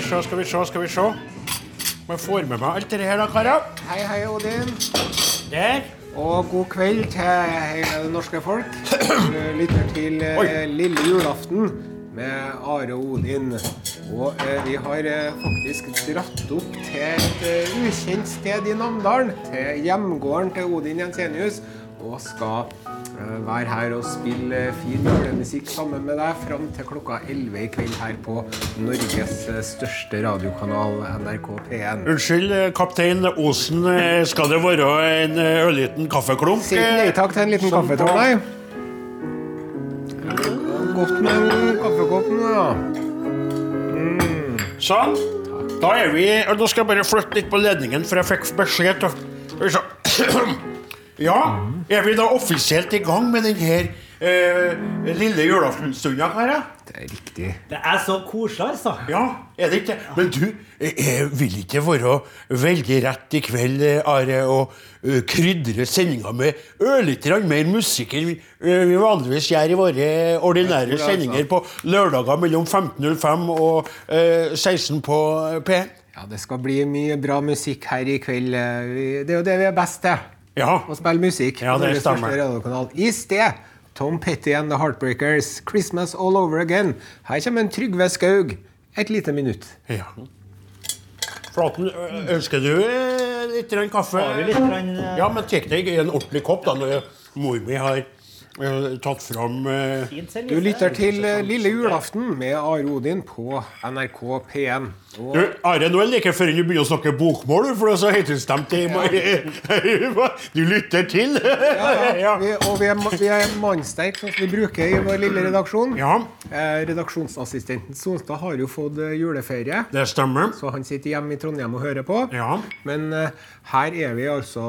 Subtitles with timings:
[0.00, 1.02] vi se, skal vi se, skal vi se.
[2.08, 3.66] Må jeg får med meg alt det her, da, karer.
[3.90, 4.70] Hei, hei, Odin.
[5.50, 5.82] Der.
[6.16, 7.26] Og god kveld til
[7.70, 8.66] hele det norske folk.
[9.34, 10.64] Du lytter til eh.
[10.70, 11.68] Lille julaften
[12.16, 12.32] med
[12.64, 13.52] Are og Odin.
[14.16, 19.34] Og eh, vi har eh, faktisk dratt opp til et eh, ukjent sted i Namdalen.
[19.50, 21.60] Til hjemgården til Odin Jensenius.
[22.00, 22.70] Og skal
[23.20, 27.66] eh, være her og spille fin julemusikk sammen med deg fram til klokka 11 i
[27.74, 28.38] kveld her på
[28.80, 32.06] Norges eh, største radiokanal, NRK P1.
[32.08, 33.84] Unnskyld, eh, kaptein Osen.
[34.30, 34.88] Skal det være
[35.26, 36.64] en ørliten kaffeklump?
[36.64, 38.32] Si nei takk til en liten Som kaffe, på- Tornei.
[40.96, 42.66] Godt med en kaffekopp nå, ja.
[44.80, 45.12] Sånn.
[45.80, 46.24] Da er vi
[46.56, 49.12] Nå skal jeg bare flytte litt på ledningen, for jeg fikk beskjed til.
[51.20, 51.40] Ja,
[51.92, 53.90] er vi da offisielt i gang med den her
[54.24, 54.78] eh,
[55.18, 56.62] lille julaftenstunda, karer?
[56.88, 57.50] Det er riktig.
[57.70, 58.94] Det er så koselig, altså.
[59.12, 59.20] Ja,
[59.60, 59.96] er det ikke?
[60.16, 60.46] Men du,
[60.80, 62.14] eh, eh, vil ikke være
[62.64, 64.72] veldig rett i kveld, eh, Are, og
[65.04, 70.08] eh, krydre sendinga med ørlite grann mer musikk enn vi eh, vanligvis gjør i våre
[70.40, 71.12] ordinære Jeg altså.
[71.12, 75.20] sendinger på lørdager mellom 15.05 og eh, 16 på
[75.68, 75.92] P1?
[76.16, 78.54] Ja, det skal bli mye bra musikk her i kveld.
[78.56, 80.28] Eh, Det er jo det vi er best til.
[80.56, 80.78] Ja.
[80.88, 81.62] og spille musikk.
[81.62, 82.90] Ja, det stemmer.
[82.94, 83.52] I sted
[83.94, 85.60] Tom Petty and The Heartbreakers.
[85.64, 86.94] 'Christmas All Over Again'.
[87.28, 88.58] Her kommer en Trygve Skaug.
[88.96, 89.66] Et lite minutt.
[89.88, 90.04] ja.
[91.54, 91.90] Flaten,
[92.30, 94.20] ønsker du eh, litt kaffe?
[94.22, 97.02] Har vi litt eh, Ja, men tek deg en ordentlig kopp, da, når
[97.34, 98.04] mor mi har
[99.00, 100.10] tatt fram eh,
[100.48, 104.18] Du lytter til eh, Lille julaften med Are Odin på NRK
[104.50, 104.88] P1.
[105.20, 107.94] Og Du, Are, nå er det like før du begynner å snakke bokmål, for det
[107.94, 108.74] er så høytidsstemt.
[108.74, 108.88] i-
[110.56, 111.38] Du lytter til?
[111.40, 115.46] Ja, vi, og vi er, vi er mannsterke, sånn som vi bruker i vår lille
[115.48, 115.96] redaksjon.
[116.00, 116.18] Ja,
[116.50, 120.50] Eh, redaksjonsassistenten Sonstad har jo fått juleferie, det stemmer.
[120.58, 122.24] så han sitter hjemme i Trondheim og hører på.
[122.34, 122.56] Ja.
[122.84, 123.12] Men
[123.70, 124.64] her er vi altså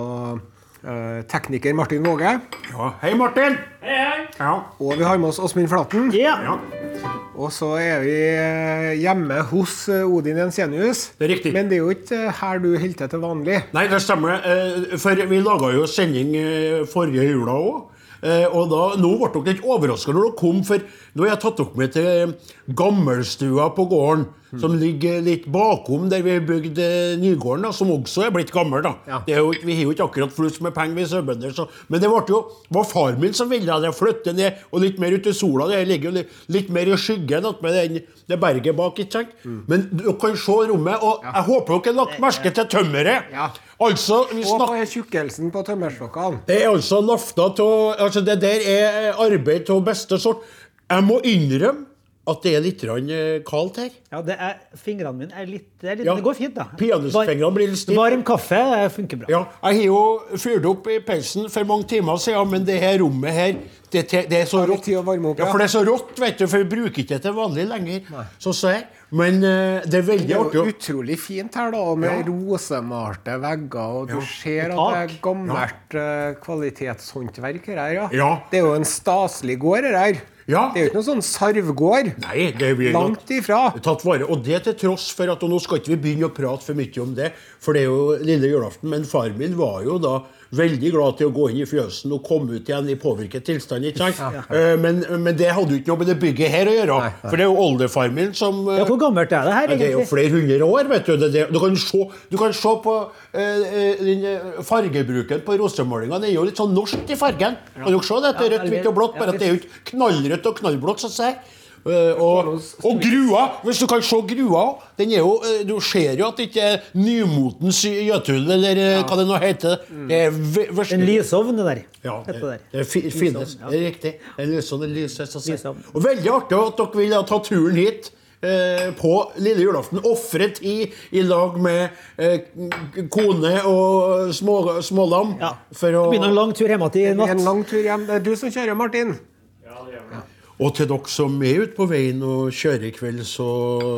[1.30, 2.40] tekniker Martin Våge,
[2.72, 2.94] ja.
[3.02, 3.58] Hei, Martin.
[3.82, 4.22] Hei, hei.
[4.40, 4.54] Ja.
[4.80, 6.10] og vi har med oss Åsmund Flaten.
[6.16, 6.38] Ja.
[6.42, 6.56] ja.
[7.42, 11.08] Og så er vi eh, hjemme hos eh, Odin Jensenius.
[11.18, 11.54] Det er riktig.
[11.56, 13.60] Men det er jo ikke eh, her du holder til til vanlig.
[13.74, 14.42] Nei, det stemmer.
[14.46, 17.91] Eh, For vi laga jo sending eh, forrige jula òg.
[18.22, 20.84] Og da, nå ble dere litt overraska når dere kom, for
[21.16, 22.36] nå har jeg tatt dere med til
[22.78, 24.28] gammelstua på gården.
[24.60, 26.86] Som ligger litt bakom der vi bygde
[27.22, 28.82] Nygården, da, som også er blitt gammel.
[28.84, 28.92] da.
[29.08, 29.20] Ja.
[29.24, 31.56] Det jo, vi har jo ikke akkurat flust med penger, vi sauebønder.
[31.88, 33.94] Men det jo, var far min som ville det.
[33.96, 35.70] Flytte ned og litt mer ut i sola.
[35.72, 39.00] Det ligger jo litt, litt mer i skyggen attmed den- det berget bak.
[39.00, 39.30] ikke sant?
[39.46, 39.64] Mm.
[39.68, 43.32] Men dere kan se rommet, og jeg håper dere har lagt merke til tømmeret.
[43.32, 43.50] Ja.
[43.82, 46.42] Altså, vi Og snakker på tjukkelsen på tømmerstokkene.
[46.48, 50.44] det er altså lafta til Altså, det der er arbeid av beste sort.
[50.92, 51.88] Jeg må innrømme
[52.28, 53.90] at det er litt eh, kaldt her.
[54.12, 56.14] ja, det er Fingrene mine er litt Det, er litt, Ja.
[56.16, 56.68] det går fint, da.
[56.78, 57.98] Pianistfingrene blir litt stive.
[57.98, 59.28] Varm kaffe eh, funker bra.
[59.30, 59.40] Ja,
[59.72, 63.34] jeg har jo fyrt opp i peisen for mange timer siden, men det her rommet
[63.34, 63.56] her
[63.92, 64.88] det, det er så rått.
[64.88, 67.66] ja, for det er så rått, vet du, for vi bruker ikke det til vanlig
[67.68, 68.06] lenger.
[68.40, 68.86] Så ser.
[69.12, 72.24] Men uh, det er veldig Det er jo utrolig fint her, da, med Ja.
[72.30, 73.98] rosemalte vegger.
[74.00, 74.22] Og du Ja.
[74.22, 77.94] ser at det er gammelt eh, kvalitetshåndverk her.
[77.94, 78.10] Ja.
[78.16, 78.30] Ja.
[78.52, 80.22] Det er jo en staselig gård her.
[80.52, 80.66] Ja.
[80.74, 82.12] Det er jo ikke noen sånn sarvgård.
[82.26, 83.62] Nei, det blir Langt ifra.
[83.82, 84.28] tatt vare.
[84.28, 86.78] Og det til tross for at og Nå skal ikke vi begynne å prate for
[86.78, 87.32] mye om det,
[87.64, 88.92] for det er jo lille julaften.
[88.92, 90.18] Men far min var jo da
[90.56, 93.86] veldig glad til å gå inn i fjøsen og komme ut igjen i påvirket tilstand.
[93.88, 94.20] ikke sant?
[94.52, 94.76] Ja.
[94.82, 96.98] Men, men det hadde jo ikke noe med det bygget her å gjøre.
[97.00, 97.30] Nei, nei.
[97.30, 99.88] For det er jo oldefar min som eh, Ja, Hvor gammelt er det her, egentlig?
[99.88, 101.14] det er jo flere hundre år, vet du.
[101.22, 102.04] Det, det, du, kan se,
[102.34, 102.98] du kan se på
[103.32, 106.22] eh, eh, den eh, fargebruken på rosemålingene.
[106.26, 107.58] Det er jo litt sånn norsk i fargen.
[107.78, 108.36] Kan dere se det?
[108.38, 111.08] Det er rødt, hvitt og blått, bare at det er jo ikke knallrødt og knallblått.
[111.24, 114.64] Eh, og, og grua, hvis du kan se grua
[115.00, 119.02] den jo, eh, Du ser jo at det ikke er nymotens Jøtul, eller ja.
[119.04, 119.78] hva det nå heter.
[120.10, 121.84] Det er En lysovn, det der.
[122.04, 122.40] ja, det,
[122.72, 123.58] det er finnes.
[123.60, 123.70] ja.
[123.70, 124.16] Det er riktig.
[124.38, 125.54] En lysovn, en.
[125.56, 125.86] Lysovn.
[125.94, 128.12] Og veldig artig at dere vil ta turen hit.
[128.42, 130.00] Eh, på lille julaften.
[130.10, 132.40] Ofre tid i lag med eh,
[133.14, 135.36] kone og små, smålam.
[135.38, 135.52] Ja.
[135.78, 137.44] For å, Det blir en lang tur hjem igjen i en natt.
[137.46, 138.08] lang tur hjem.
[138.08, 139.14] Det er du som kjører, Martin.
[140.62, 143.46] Og til dere som er ute på veien og kjører i kveld, så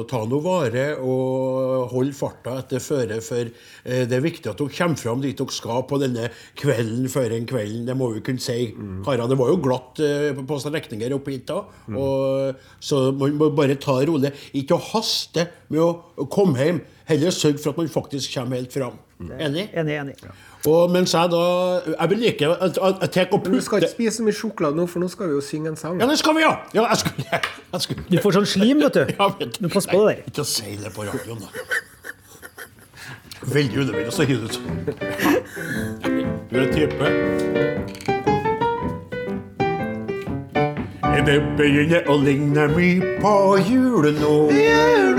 [0.08, 3.18] ta nå vare og hold farta etter føre.
[3.26, 6.30] For eh, det er viktig at dere kommer fram dit dere skal på denne
[6.60, 7.84] kvelden før en kvelden.
[7.90, 8.72] Det må vi kunne si.
[9.04, 11.60] Karer, det var jo glatt eh, på strekninger opp hit da.
[11.92, 14.32] Og, så man må bare ta det rolig.
[14.56, 16.84] Ikke å haste med å komme hjem.
[17.12, 18.96] Heller sørg for at man faktisk kommer helt fram.
[19.20, 19.68] Enig?
[19.76, 20.18] Enig, enig.
[20.66, 21.44] Og mens jeg da
[22.00, 22.72] Jeg vil ikke jeg,
[23.02, 25.42] Jeg tar Du skal ikke spise så mye sjokolade nå, for nå skal vi jo
[25.42, 26.00] synge en sang.
[26.02, 26.54] Ja, det skal vi, ja!
[26.74, 27.26] ja jeg skulle,
[27.74, 29.04] jeg skulle, Du får sånn slim, vet du.
[29.20, 30.24] Ja, men, Du pass på deg.
[30.32, 31.48] Ikke å si det på radioen, da.
[33.44, 34.56] Veldig unødvendig å si det ut.
[36.48, 37.06] Du er en type.
[41.24, 43.34] Det begynner å ligne mye på
[43.70, 44.34] jul nå.
[44.52, 45.13] Overalt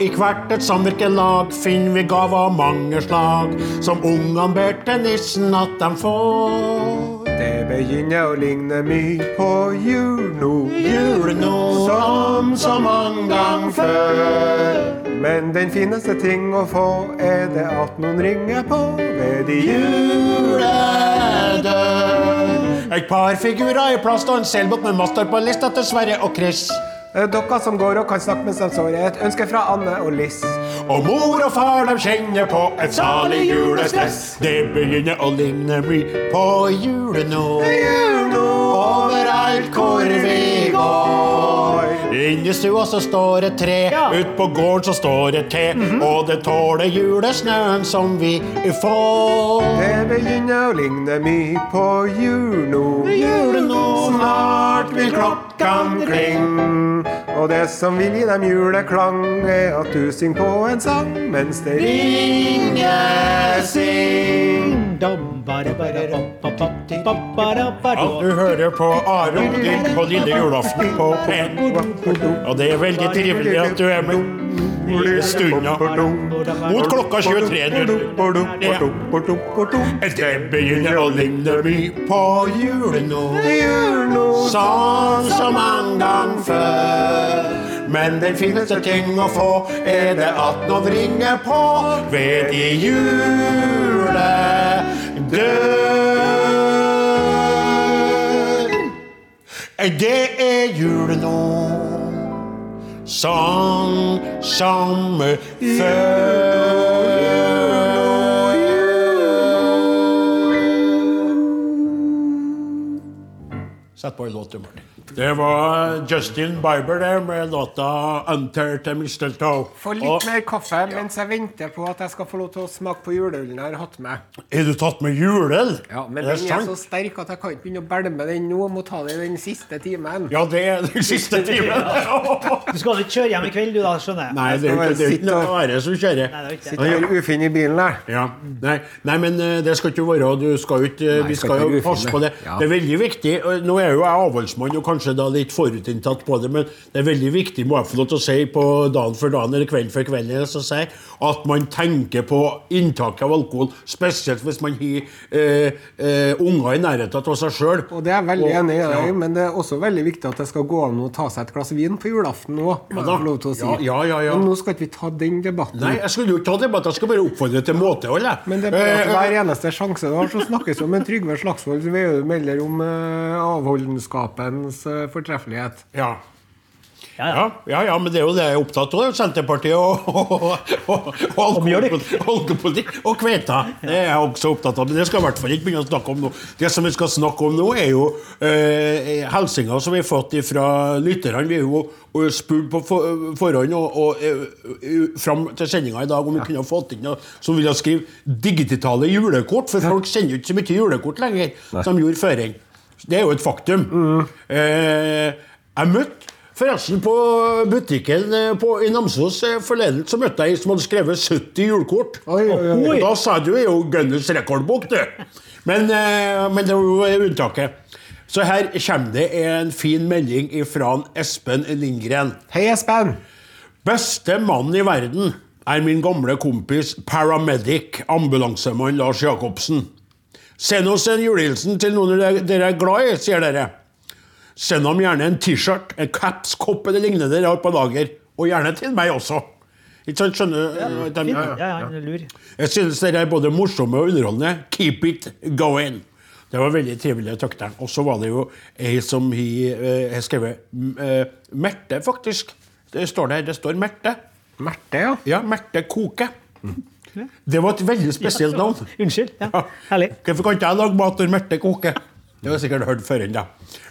[0.00, 3.50] I hvert et samvirkelag finner vi gaver av mange slag,
[3.84, 7.26] som ungene ber til nissen at de får.
[7.26, 10.54] Det begynner å ligne mye på jul nå.
[10.72, 14.80] Jul nå som så mange ganger før.
[15.20, 16.86] Men den fineste ting å få
[17.20, 20.80] er det at noen ringer på ved de juledør.
[22.96, 26.32] Et par figurer i plast og en selbåt med master på lista til Sverre og
[26.40, 26.70] Chris.
[27.14, 30.44] Eh, Dere som går og kan snakke sover, er et ønske fra Anne og Liss.
[30.88, 34.36] Og mor og far de kjenner på et salig julestress.
[34.38, 37.46] Det begynner å ligne mye på jule nå.
[38.38, 41.79] Overalt hvor vi går.
[42.30, 44.10] Inni stua så står et tre, Ja.
[44.14, 45.74] ut på gården så står et te.
[46.02, 48.38] Og det tåler julesnøen som vi
[48.82, 49.62] får.
[49.80, 51.86] Det begynner å ligne mye på
[52.20, 52.86] jul nå.
[54.10, 57.04] Snart vil klokkene kling.
[57.38, 61.62] Og det som vil gi dem juleklang, er at du synger på en sang mens
[61.66, 64.90] det ringer inn.
[68.20, 71.58] Du hører på Aron din på lille julaften på P1.
[72.46, 74.39] Og det er veldig trivelig at du er med
[74.90, 75.76] i stunda.
[76.70, 78.46] Mot klokka 23.00.
[78.60, 78.78] Ja.
[80.16, 82.22] Det begynner å ligne mye på
[82.58, 83.24] jul nå.
[84.50, 87.50] Sånn som mange gang før.
[87.90, 89.50] Men den fineste ting å få
[89.82, 91.62] er det at noen ringer på
[92.12, 94.20] ved de juledør.
[99.80, 101.38] Det er jul nå,
[103.10, 106.30] sånn som før.
[114.00, 114.89] Sett på en låt, Martin.
[115.16, 117.82] Det var Justin Bieber der med låta
[118.28, 119.66] 'Unter til Mistletoe'.
[119.76, 122.62] Få litt Og mer kaffe mens jeg venter på at jeg skal få lov til
[122.62, 124.18] å smake på juleølen jeg har hatt med.
[124.52, 125.80] er du tatt med juleøl?
[125.90, 128.26] Ja, Men er den det er så sterk at jeg kan ikke begynne å bælme
[128.26, 128.68] den nå.
[128.70, 130.28] Må ta det den siste timen.
[130.30, 131.82] Ja, det er den siste timen.
[132.72, 134.34] Du skal ikke kjøre hjem i kveld, du da, skjønner jeg.
[134.34, 136.30] Nei, det er jo ikke, det noe være som kjører.
[136.30, 136.70] Nei, det er ikke det.
[136.70, 137.94] Sitter her ufin i bilen der.
[138.08, 138.24] Ja,
[138.62, 141.72] nei, nei, men eh, det skal ikke være Du skal ikke, Nei, Vi skal skal
[141.74, 142.32] jo passe på det.
[142.46, 142.58] Ja.
[142.60, 143.34] Det er veldig viktig.
[143.66, 147.06] Nå er jo jeg avholdsmann og kanskje da litt forutinntatt på det, men det er
[147.08, 148.64] veldig viktig må jeg få lov til å si på
[148.94, 150.80] dagen for dagen eller kveld for kveld si,
[151.30, 152.40] at man tenker på
[152.76, 155.02] inntaket av alkohol, spesielt hvis man har
[155.34, 157.84] eh, eh, unger i nærheten av seg sjøl.
[157.90, 159.02] Det er jeg veldig enig i, Ja.
[159.12, 161.54] men det er også veldig viktig at det skal gå an å ta seg et
[161.54, 163.66] glass vin på julaften til å si.
[163.66, 164.38] Ja, ja, ja, ja.
[164.38, 165.82] Men nå skal ikke vi ta den debatten.
[165.82, 168.28] Nei, jeg skulle jo ta debatten, jeg skal bare oppfordre til måtehold.
[168.50, 170.94] Men det er bare at Eh, hver eneste sjanse du har, så snakkes det om
[170.96, 175.86] en Trygve Slagsvold Veum melder om uh, avholdenskapens eh, fortreffelighet.
[175.96, 176.12] ja.
[177.16, 177.32] Ja, ja.
[177.32, 179.12] Ja, ja, ja, men det er jo det jeg er opptatt av.
[179.16, 180.42] Senterpartiet og, og,
[180.92, 181.06] og,
[181.36, 183.58] og alkoholpolitikk og kveita.
[183.82, 185.82] Det er jeg også opptatt av, men det skal jeg i hvert fall ikke begynne
[185.84, 186.30] å snakke om nå.
[186.60, 188.04] Det som vi skal snakke om nå, er jo
[188.44, 190.66] eh, hilsener som vi har fått fra
[191.02, 191.44] lytterne.
[191.50, 196.10] Vi er jo og spurt på for- forhånd og, og eh, fram til sendinga i
[196.10, 200.08] dag om vi kunne ha fått inn noe som ville skrive digitale julekort, for folk
[200.10, 201.52] sender jo ikke så mye julekort lenger
[201.84, 202.44] som de gjorde før.
[203.06, 203.86] Det er jo et faktum.
[204.48, 205.30] Eh,
[205.76, 206.30] jeg møtte
[206.60, 207.12] Forresten, på
[207.72, 211.70] butikken eh, på, i Namsos eh, forleden så møtte jeg en som hadde skrevet 70
[211.70, 212.18] julekort.
[212.28, 212.80] Oi, oi, oi.
[212.82, 214.98] Og Da sa du jo Gunners rekordbok, du.
[215.64, 217.78] Men, eh, men det var jo unntaket.
[218.30, 222.34] Så her kommer det en fin melding fra Espen Lindgren.
[222.52, 223.16] Hei, Espen!
[223.88, 225.32] Beste mann i verden
[225.64, 229.86] er min gamle kompis paramedic, ambulansemann Lars Jacobsen.
[230.60, 233.70] Send oss en julehilsen til noen dere dere er glad i, sier dere.
[234.60, 238.10] Send ham gjerne en T-skjort, en caps, kopp eller lignende dere har på lager.
[238.36, 239.40] Og gjerne til meg også.
[240.04, 240.36] Ikke sant?
[240.36, 241.00] Skjønner du?
[241.06, 241.32] Fint.
[241.32, 241.88] Ja, ja, ja.
[241.88, 242.26] er lur.
[242.58, 244.52] Jeg synes dere er både morsomme og underholdende.
[244.74, 246.00] Keep it going.
[246.50, 247.38] Det var veldig trivelig.
[247.40, 247.74] Takk der.
[247.80, 251.24] Og så var det jo ei som har eh, skrevet mm, eh,
[251.62, 252.52] Merte, faktisk.
[252.92, 253.48] Det står der.
[253.48, 254.16] Det står Merte.
[254.60, 255.16] Merte, ja.
[255.36, 256.28] Ja, Merte Koke.
[257.14, 258.86] Det var et veldig spesielt navn.
[259.00, 259.32] Unnskyld.
[259.40, 260.10] Ja, herlig.
[260.26, 262.00] Hvorfor kan ikke jeg lage mat når Merte koker?
[262.40, 263.26] Det har jeg sikkert hørt før.
[263.32, 263.44] da.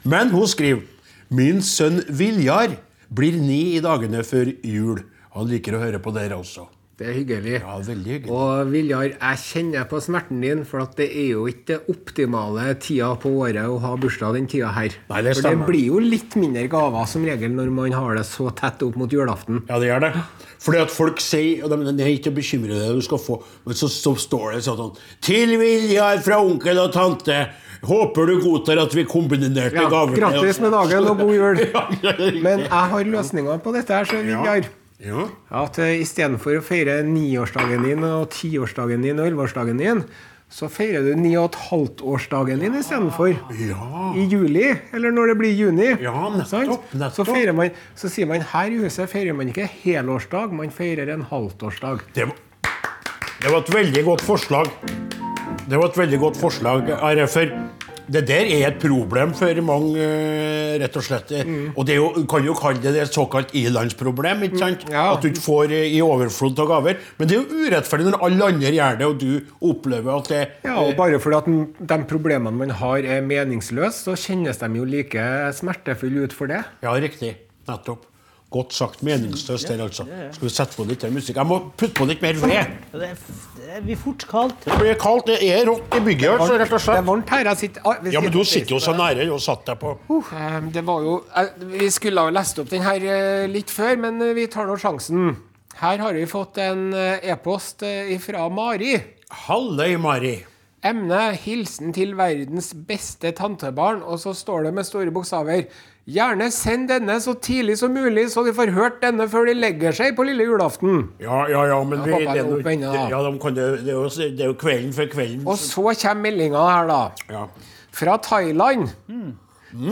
[0.03, 0.81] Men hun skriver
[1.29, 2.77] Min sønn Viljar
[3.13, 5.03] blir ni i dagene før jul.
[5.35, 6.65] Han liker å høre på dere også.
[6.99, 7.53] Det er hyggelig.
[7.61, 8.31] Ja, veldig hyggelig.
[8.35, 12.65] Og Viljar, jeg kjenner på smerten din, for at det er jo ikke det optimale
[12.83, 14.97] tida på året å ha bursdag den tida her.
[15.07, 18.25] Nei, det for det blir jo litt mindre gaver som regel når man har det
[18.27, 19.61] så tett opp mot julaften.
[19.69, 20.11] Ja, det gjør det.
[20.59, 23.87] Fordi at folk sier og de, er ikke bekymret deg, du skal få Men så,
[23.87, 24.89] så står det sånn
[25.23, 27.37] Til Viljar fra onkel og tante.
[27.87, 30.17] Håper du godtar at vi kombinerte Ja, gaver.
[30.19, 31.63] grattis med dagen og god jul.
[32.45, 34.67] Men jeg har løsninger på dette her, så Viljar.
[34.67, 34.78] Ja.
[34.99, 40.03] At uh, istedenfor å feire niårsdagen din og tiårsdagen din og elleveårsdagen din,
[40.49, 43.35] så feirer du ni og et halvt-årsdagen din istedenfor.
[43.61, 44.09] Ja.
[44.17, 44.65] I juli,
[44.97, 45.89] eller når det blir juni.
[46.01, 47.15] Ja, nettopp, nettopp.
[47.15, 51.13] Så, feirer man, så sier man her i huset feirer man ikke helårsdag, man feirer
[51.13, 52.03] en halvtårsdag.
[52.17, 52.71] Det, var,
[53.39, 54.73] det var et veldig godt forslag.
[55.69, 57.29] Det var et veldig godt forslag, Are.
[58.09, 61.33] Det der er et problem for mange, eh, rett og slett.
[61.75, 64.47] Og det er jo, kan jo kalle det et såkalt ilandsproblem.
[64.49, 64.85] ikke sant?
[64.89, 65.13] ja.
[65.13, 66.97] At du ikke får eh, i overflod av gaver.
[67.19, 70.41] Men det er jo urettferdig når alle andre gjør det, og du opplever at det
[70.65, 74.89] Ja, og bare fordi at de problemene man har er meningsløse, så kjennes de jo
[74.89, 76.63] like smertefulle ut for det.
[76.81, 77.35] Ja, riktig.
[77.69, 78.08] Nettopp.
[78.49, 79.03] Godt sagt.
[79.05, 80.05] Meningsløst der, altså.
[80.33, 81.37] Skal vi sette på litt musikk?
[81.37, 82.71] Jeg må putte på litt mer ved.
[82.91, 83.09] Det,
[83.59, 84.63] det blir fort kaldt.
[84.65, 85.27] Det blir kaldt.
[85.29, 87.05] Det er rått i bygget, altså, rett og Det er slett.
[87.11, 87.45] varmt her.
[87.51, 90.81] Jeg sitter, Ja, men du sitter jo så nære og satt deg på Uh, Det
[90.85, 91.13] var jo
[91.77, 94.77] Vi skulle ha lest opp den her eh, litt før, men eh, vi tar nå
[94.81, 95.35] sjansen.
[95.79, 97.85] Her har vi fått en eh, e-post
[98.25, 98.95] fra Mari.
[99.45, 100.39] Halløy, Mari.
[100.81, 105.65] Emne 'Hilsen til verdens beste tantebarn', og så står det med store bokstaver
[106.09, 109.93] Gjerne send denne så tidlig som mulig, så de får hørt denne før de legger
[109.93, 111.03] seg på lille julaften.
[111.21, 112.61] Ja, ja, ja, men vi, det, er da.
[112.63, 115.43] det, ja, de kan, det, er jo, det er jo kvelden for kvelden.
[115.45, 117.03] Og så kommer meldinga her, da.
[117.29, 117.43] Ja.
[117.93, 118.89] Fra Thailand.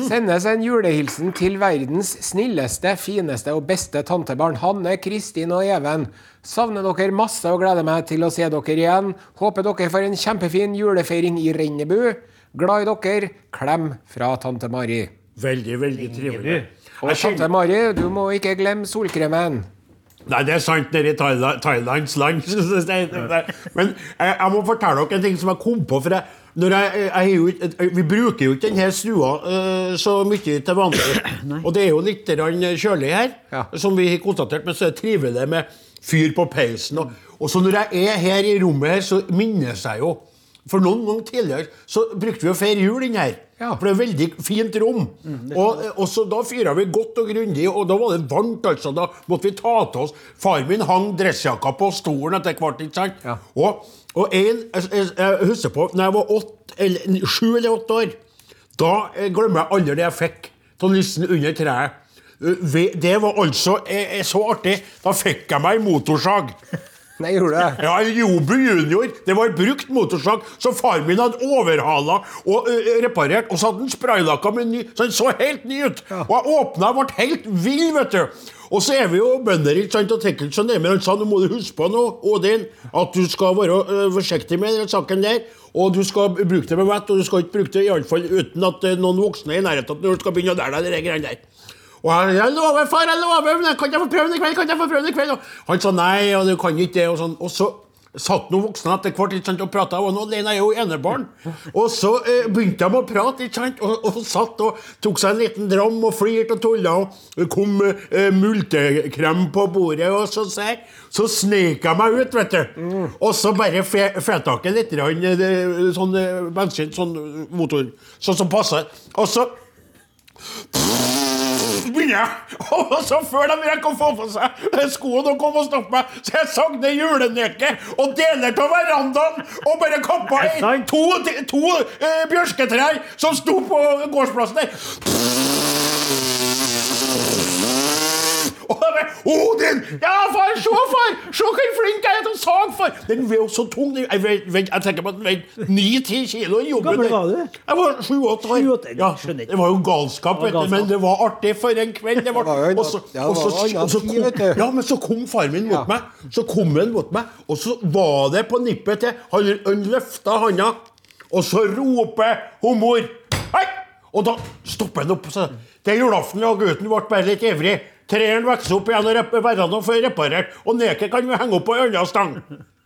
[0.07, 4.57] Sendes en julehilsen til verdens snilleste, fineste og beste tantebarn.
[4.57, 6.07] Hanne, Kristin og Even.
[6.41, 9.13] Savner dere masse og gleder meg til å se dere igjen.
[9.37, 12.01] Håper dere får en kjempefin julefeiring i Rennebu.
[12.57, 13.31] Glad i dere.
[13.53, 15.03] Klem fra tante Mari.
[15.41, 16.59] Veldig, veldig trivelig.
[17.01, 19.59] Og Jeg tante Mari, du må ikke glemme solkremen.
[20.27, 22.41] Nei, det er sant nede i Thaila- Thailands land.
[23.77, 25.99] Men jeg, jeg må fortelle dere en ting som jeg kom på.
[26.03, 26.23] For jeg,
[26.57, 31.21] når jeg, jeg, vi bruker jo ikke denne stua uh, så mye til vanlig.
[31.63, 32.27] Og det er jo litt
[32.81, 33.63] kjølig her, Ja.
[33.77, 34.65] som vi har konstatert.
[34.67, 35.63] Men så er det trivelig med
[36.03, 36.97] fyr på peisen.
[37.05, 40.15] Og, og så når jeg er her i rommet her, så minnes jeg jo
[40.67, 43.37] For noen ganger tidligere så brukte vi å feire jul inn her.
[43.59, 43.71] Ja.
[43.75, 45.07] For det er veldig fint rom.
[45.55, 48.65] og, og så Da fyra vi godt og grundig, og da var det varmt.
[48.69, 52.81] altså, Da måtte vi ta til oss Far min hang dressjakka på stolen etter hvert.
[52.85, 53.23] ikke sant?
[53.25, 53.37] Ja.
[53.55, 53.85] Og,
[54.15, 57.93] og en, jeg, jeg, jeg husker på når jeg var åtte, eller, sju eller åtte
[58.03, 58.13] år,
[58.77, 60.51] da jeg glemmer jeg aldri det jeg fikk
[60.83, 62.03] av nissen under treet.
[62.37, 64.75] Eh, Det var altså eh, eh, så artig.
[65.01, 66.53] Da fikk jeg meg motorsag.
[67.23, 67.85] Nei, gjorde det?
[67.87, 69.07] Ja, Jobu junior.
[69.25, 73.49] Det var brukt motorsag som far min hadde overhala og uh, reparert.
[73.49, 76.03] Og så hadde han spraylakka med ny, så den så helt ny ut.
[76.27, 78.53] Og jeg åpna og ble helt vill, vet du.
[78.67, 80.91] Og så er vi jo bønder, ikke sant, og ikke så nærme.
[80.91, 84.59] Han sa nå må du huske på noe, Odin, at du skal være uh, forsiktig
[84.61, 85.41] med den saken der.
[85.77, 88.07] Og du skal bruke det med vett, og du skal ikke bruke det i alle
[88.07, 90.83] fall uten at uh, noen voksne er i nærheten når du skal begynne å lære
[90.85, 91.46] deg de greiene der.
[92.03, 94.55] Og jeg, jeg lover, far, jeg lover, men kan jeg få prøve den i kveld?
[94.61, 95.31] Kan jeg få prøve den i kveld?
[95.37, 97.07] Og han sa nei, og du kan ikke det.
[97.09, 97.37] Og, sånn.
[97.41, 97.67] og så
[98.17, 101.27] satt noen voksne etter hvert ikke sant, og prata, og nå alene er jo enebarn.
[101.77, 105.35] Og så eh, begynte de å prate, ikke sant, og, og satt og tok seg
[105.35, 106.95] en liten dram og flirte og tulla.
[107.03, 110.79] Og det kom eh, multekrem på bordet, og så, ser,
[111.13, 112.89] så snek jeg meg ut, vet du.
[113.19, 117.13] Og så bare fe- fetak jeg litt grann, eh, det- sånn eh, bensin, sånn
[117.53, 117.85] motor,
[118.17, 118.89] sånn som passer.
[119.13, 119.45] Og så
[120.73, 121.26] begynner
[122.15, 122.27] jeg.
[122.77, 126.15] Og så før de rekker å få på seg skoene og komme og stoppe meg,
[126.21, 131.03] så jeg sagde ned juleneket og deler av verandaen og bare kappa i to,
[131.49, 131.63] to
[131.99, 135.46] eh, bjørketrær som sto på gårdsplassen der.
[138.97, 139.83] Bare, Odin!
[140.01, 140.55] Ja, far!
[140.55, 141.11] Se, far!
[141.31, 142.93] Se hvor flink jeg er til å sage, far!
[143.09, 143.93] Den var jo så tung.
[143.97, 147.37] Jeg, vet, vet, jeg tenker på at den veide ni-ti kilo Hvor gammel var du?
[147.43, 148.97] Jeg var sju-åtte år.
[148.97, 152.23] Ja, det var jo galskap, vet du, men det var artig for en kveld.
[152.27, 153.51] Det var, og så, ja, og så,
[153.91, 154.03] så
[154.57, 157.77] ja, men så kom far min mot meg, så kom han mot meg, og så
[157.93, 160.71] var det på nippet til Han, han løfta handa,
[161.31, 163.03] og så roper hun mor
[163.53, 163.65] Hei!
[164.15, 167.77] Og da stopper han opp og Det julaften, og gutten ble bare litt ivrig.
[168.07, 171.75] Treeren vokser opp igjen og verandaen får reparert, og neket kan vi henge opp på
[171.75, 172.35] en annen stang.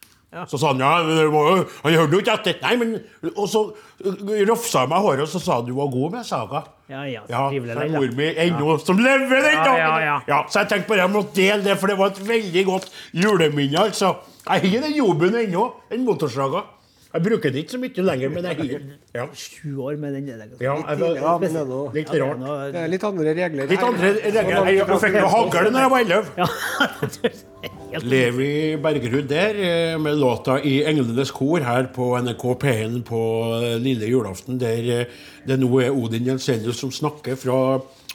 [0.47, 2.59] Så sa han ja, han hørte jo ikke etter.
[2.63, 2.93] Nei, men
[3.33, 6.27] Og så uh, rofsa jeg meg håret, og så sa han du var god med
[6.27, 6.61] saga.
[6.87, 10.15] Ja, ja, så Ja, trivelig vel, mor mi ennå som lever den Ja, ja, ja,
[10.31, 10.39] ja.
[10.47, 13.83] Så jeg tenkte bare jeg måtte dele det, for det var et veldig godt juleminne.
[13.89, 14.13] altså.
[14.47, 16.63] Jeg har den jobben ennå, den motorsaga.
[17.11, 18.83] Jeg bruker det ikke så mye lenger, men jeg har.
[19.17, 19.25] Ja.
[19.35, 20.27] Sju år med den.
[20.31, 20.51] der.
[20.63, 22.39] Ja, jeg, Ja, litt Ja, det er rart.
[22.39, 24.51] noe- Det er litt andre regler Litt andre regler.
[24.71, 26.25] Jeg, jeg fikk jo hagl da jeg var elleve.
[27.91, 27.99] Ja.
[27.99, 33.19] Levi Bergerud der eh, med låta i Englenes kor her på NRK P1 på
[33.59, 37.57] eh, lille julaften, der eh, det nå er Odin Jensenius som snakker fra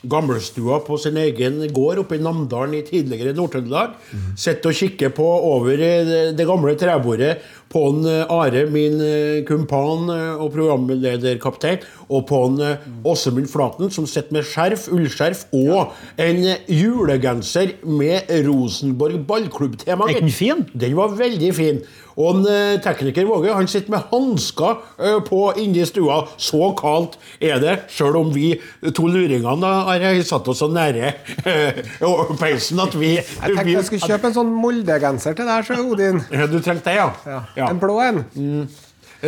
[0.04, 3.94] gamlestua på sin egen gård oppe i Namdalen i tidligere Nord-Trøndelag.
[4.38, 7.38] Sitter og kikker på over eh, det- gamle trebordet
[7.72, 10.06] på en eh, Are, min eh, kumpan
[10.38, 12.76] og programlederkaptein, og på en
[13.08, 20.06] Åsemund Flaten, som sitter med skjerf, ullskjerf og en julegenser med Rosenborg ballklubbtema.
[20.12, 20.66] Er den fin?
[20.74, 21.80] Den var veldig fin.
[22.16, 24.78] Og en tekniker Våge han sitter med hansker
[25.26, 26.22] på inni stua.
[26.40, 28.54] Så kaldt er det, sjøl om vi
[28.96, 31.12] to luringene har satt oss så nære
[31.46, 31.82] eh,
[32.40, 36.20] peisen at vi, Jeg tenkte jeg skulle kjøpe en sånn Molde-genser til deg, så Odin.
[36.34, 37.38] Ja, Du trengte det, ja?
[37.56, 37.70] Ja.
[37.70, 38.24] En blå en.
[38.34, 38.66] Mm.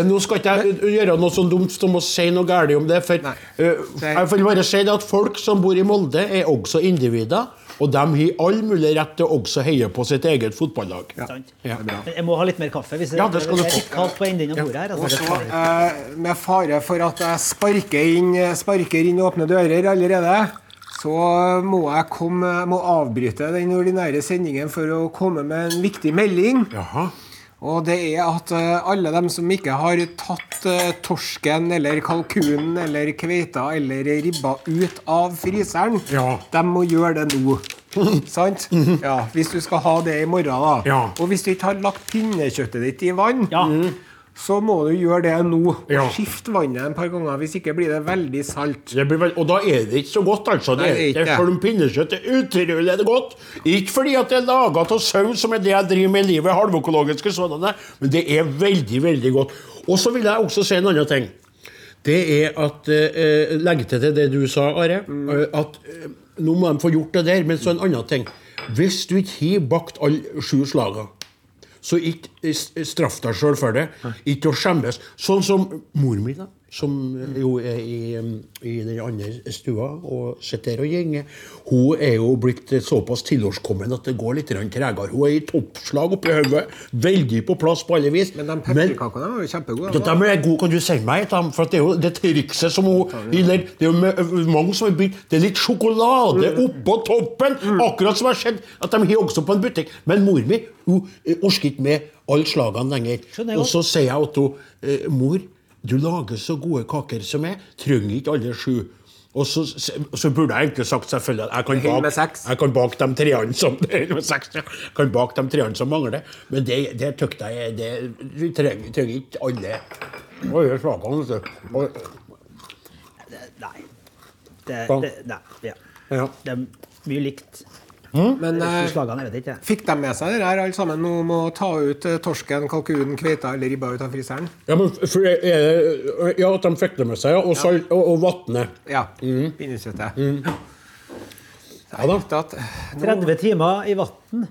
[0.08, 2.86] Nå skal ikke jeg eh, gjøre noe så dumt som å si noe galt om
[2.88, 3.00] det.
[3.06, 3.34] For Nei.
[3.56, 7.48] eh, jeg vil bare si det at folk som bor i Molde, er også individer.
[7.80, 11.12] Og de har all mulig rett til å også heie på sitt eget fotballag.
[11.18, 11.28] Ja.
[11.62, 11.76] Ja.
[12.06, 12.98] Jeg må ha litt mer kaffe.
[12.98, 14.94] Hvis Ja, det skal du er litt kaldt på enden av bordet her.
[14.96, 19.86] Og Altså, så, eh, med fare for at jeg sparker inn, sparker inn åpne dører
[19.92, 20.50] allerede,
[20.98, 26.12] så må jeg komme, må avbryte den ordinære sendingen for å komme med en viktig
[26.12, 26.66] melding.
[26.74, 27.10] Jaha.
[27.58, 32.76] Og det er at eh, alle dem som ikke har tatt eh, torsken eller kalkunen
[32.84, 36.36] eller kveita eller ribba ut av fryseren, Ja.
[36.54, 37.56] de må gjøre det nå.
[38.30, 38.68] Sant?
[39.02, 40.74] Ja, Hvis du skal ha det i morgen, da.
[40.86, 41.00] Ja.
[41.18, 43.64] Og hvis du ikke har lagt pinnekjøttet ditt i vann, Ja.
[44.38, 45.72] Så må du gjøre det nå.
[45.90, 46.04] Ja.
[46.14, 48.92] Skift vannet en par ganger, hvis ikke blir det veldig salt.
[48.94, 50.76] Det blir vel, og da er det ikke så godt, altså.
[50.78, 51.24] Det Nei, er det.
[51.32, 53.34] Selv om pinnekjøtt er utrolig godt.
[53.66, 56.32] Ikke fordi at det er laga av sau, som er det jeg driver med i
[56.36, 59.58] livet, halvøkologiske sådanne, men det er veldig, veldig godt.
[59.88, 61.28] Og så vil jeg også si en annen ting.
[62.06, 65.02] Det er at eh, Legg til det du sa, Are.
[65.02, 66.06] eh, At eh,
[66.38, 67.42] nå må de få gjort det der.
[67.44, 68.28] Men så en annen ting.
[68.76, 71.08] Hvis du ikke har bakt alle sju slagene
[71.80, 73.88] så ikke s- straff deg sjøl for det.
[74.26, 74.98] Ikke å skjemmes.
[75.16, 76.92] Sånn som mor mi, da, som
[77.38, 77.98] jo er i,
[78.62, 81.38] i den andre stua og sitter der og gjenger.
[81.70, 85.08] Hun er jo blitt såpass tilårskommen at det går litt grann tregere.
[85.12, 86.66] Hun er i toppslag oppi hodet.
[86.92, 88.34] Veldig på plass på alle vis.
[88.36, 89.94] Men de pepperkakene var jo kjempegode.
[89.96, 91.52] Ja, De er gode, kan du sende meg et av dem?
[91.56, 93.44] For at det er jo det trikset som hun det,
[93.80, 97.56] Det er jo mange som har begynt Det er litt sjokolade oppå toppen!
[97.84, 99.92] Akkurat som har skjedd at de har også på en butikk.
[100.04, 101.04] Men mor mi hun
[101.42, 103.24] orker ikke med alle slagene lenger.
[103.56, 105.40] Og så sier jeg til henne Mor,
[105.88, 107.58] du lager så gode kaker som jeg.
[107.80, 108.76] Trenger ikke alle sju.
[109.38, 112.98] Og så, så burde jeg egentlig sagt selvfølgelig at jeg kan bake, jeg kan bake
[112.98, 114.54] de treene som med seks.
[114.54, 114.64] Jeg
[114.96, 116.24] kan bake de treene som mangler.
[116.48, 119.80] Men det, det tykte jeg det, Du trenger, trenger ikke alle.
[120.48, 122.08] Oi, det er slagene, vet du.
[123.58, 123.84] Nei.
[124.68, 125.40] Det, det, nei.
[125.66, 125.76] Ja.
[126.10, 126.26] Ja.
[126.44, 126.64] Det er
[127.08, 127.62] mye likt.
[128.12, 132.06] Men eh, fikk de med seg det her alle sammen nå om å ta ut
[132.08, 134.48] eh, torsken, kalkunen, kveita eller ribba ut av fryseren?
[134.68, 137.42] Ja, men for, er det- ja, at de fikk det med seg, ja.
[137.44, 138.80] Og, salt, og, og vannet.
[138.88, 139.04] Ja.
[139.20, 140.18] Pinnekjøttet.
[141.88, 142.18] Ja da.
[142.38, 142.54] At,
[143.00, 144.46] 30 timer i vann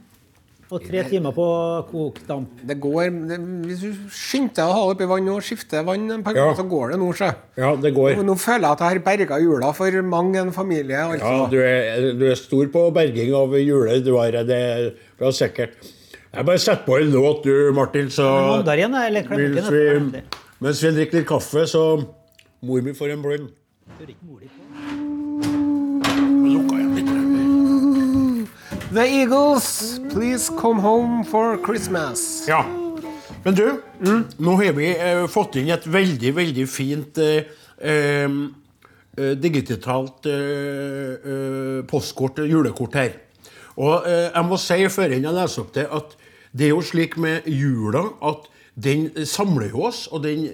[0.69, 1.43] og tre timer på
[1.91, 2.61] kokdamp.
[2.67, 6.23] det går det, Hvis du skynder deg å ha oppi vann og skifter vann en
[6.23, 6.53] par Ja.
[6.57, 7.29] så går det nå, sjø.
[7.57, 8.15] Ja, det går.
[8.17, 10.97] Nå, nå føler jeg at jeg har berga jula for mang en familie.
[10.97, 11.49] Ja, Altså.
[11.51, 15.71] du er, du er stor på berging av juler, du har det fra sikkert.
[16.33, 20.21] Jeg bare setter på en låt, du, Martin, så igjen, eller mens vi,
[20.59, 22.03] mens vi drikker litt kaffe, så
[22.61, 23.49] Mor mi får en blund.
[26.47, 27.07] Lukka igjen litt.
[28.89, 32.45] The Eagles, please come home for Christmas.
[32.47, 32.65] Ja.
[33.43, 33.65] Men du,
[34.39, 37.49] nå har vi eh, fått inn et veldig, veldig fint eh,
[37.83, 38.37] eh,
[39.19, 43.17] eh, digitalt eh, eh, postkort, julekort her.
[43.75, 46.15] Og jeg må si før jeg leser opp det, at
[46.55, 50.47] det er jo slik med jula at den samler jo oss, og den,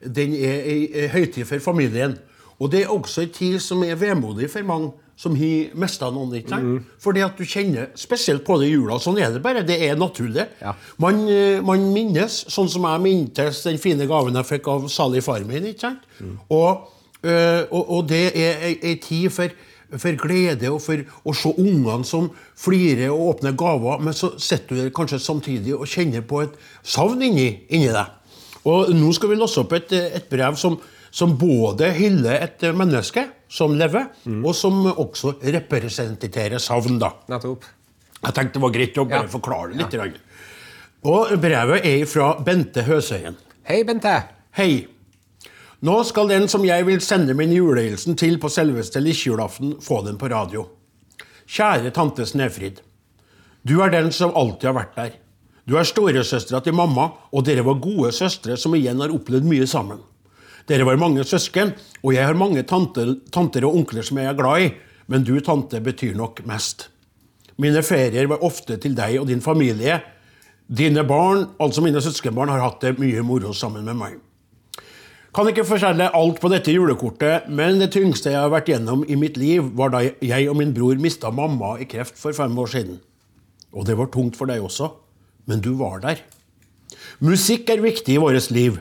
[0.00, 2.14] den er ei høytid for familien.
[2.56, 6.34] Og det er også en tid som er vemodig for mange som har mista noen.
[6.38, 6.88] ikke sant?
[7.02, 8.98] Fordi at du kjenner spesielt på det i jula.
[9.02, 9.62] Sånn er det bare.
[9.66, 10.48] Det er naturlig.
[10.60, 10.74] Ja.
[11.02, 15.22] Man, eh, man minnes, sånn som jeg mintes den fine gaven jeg fikk av Sally
[15.24, 15.70] Farmin.
[15.70, 16.08] ikke sant?
[16.50, 16.90] Og,
[17.22, 19.48] eh, og, og det er ei tid for
[19.98, 24.74] for glede og for å se ungene som flirer og åpner gaver, men så sitter
[24.74, 28.40] du der kanskje samtidig og kjenner på et savn inni, inni deg.
[28.64, 30.78] Og nå skal vi låse opp et, et brev som,
[31.14, 33.22] som både hyller et menneske
[33.54, 34.08] som lever,
[34.42, 36.98] og som også representerer savn.
[36.98, 37.12] da.
[37.30, 37.64] Nettopp.
[38.24, 39.28] Jeg tenkte det var greit å bare Ja.
[39.30, 39.92] forklare det litt.
[39.92, 40.06] Ja.
[41.04, 43.36] Og brevet er fra Bente Høsøyen.
[43.68, 44.24] Hei, Bente.
[44.56, 44.86] Hei.
[45.82, 50.16] Nå skal den som jeg vil sende min julehilsen til på selveste lillejulaften, få den
[50.18, 50.66] på radio.
[51.46, 52.80] Kjære tante Snefrid.
[53.66, 55.10] Du er den som alltid har vært der.
[55.68, 59.66] Du er storesøstera til mamma, og dere var gode søstre som igjen har opplevd mye
[59.66, 60.00] sammen.
[60.68, 64.38] Dere var mange søsken, og jeg har mange tanter, tanter og onkler som jeg er
[64.38, 64.68] glad i,
[65.12, 66.88] men du, tante, betyr nok mest.
[67.60, 70.00] Mine ferier var ofte til deg og din familie.
[70.64, 74.16] Dine barn, altså mine søskenbarn, har hatt det mye moro sammen med meg.
[75.34, 79.18] Kan ikke forskjelle alt på dette julekortet, men det tyngste jeg har vært gjennom i
[79.18, 82.70] mitt liv, var da jeg og min bror mista mamma i kreft for fem år
[82.70, 83.00] siden.
[83.74, 84.92] Og det var tungt for deg også,
[85.50, 86.22] men du var der.
[87.20, 88.78] Musikk er viktig i vårt liv.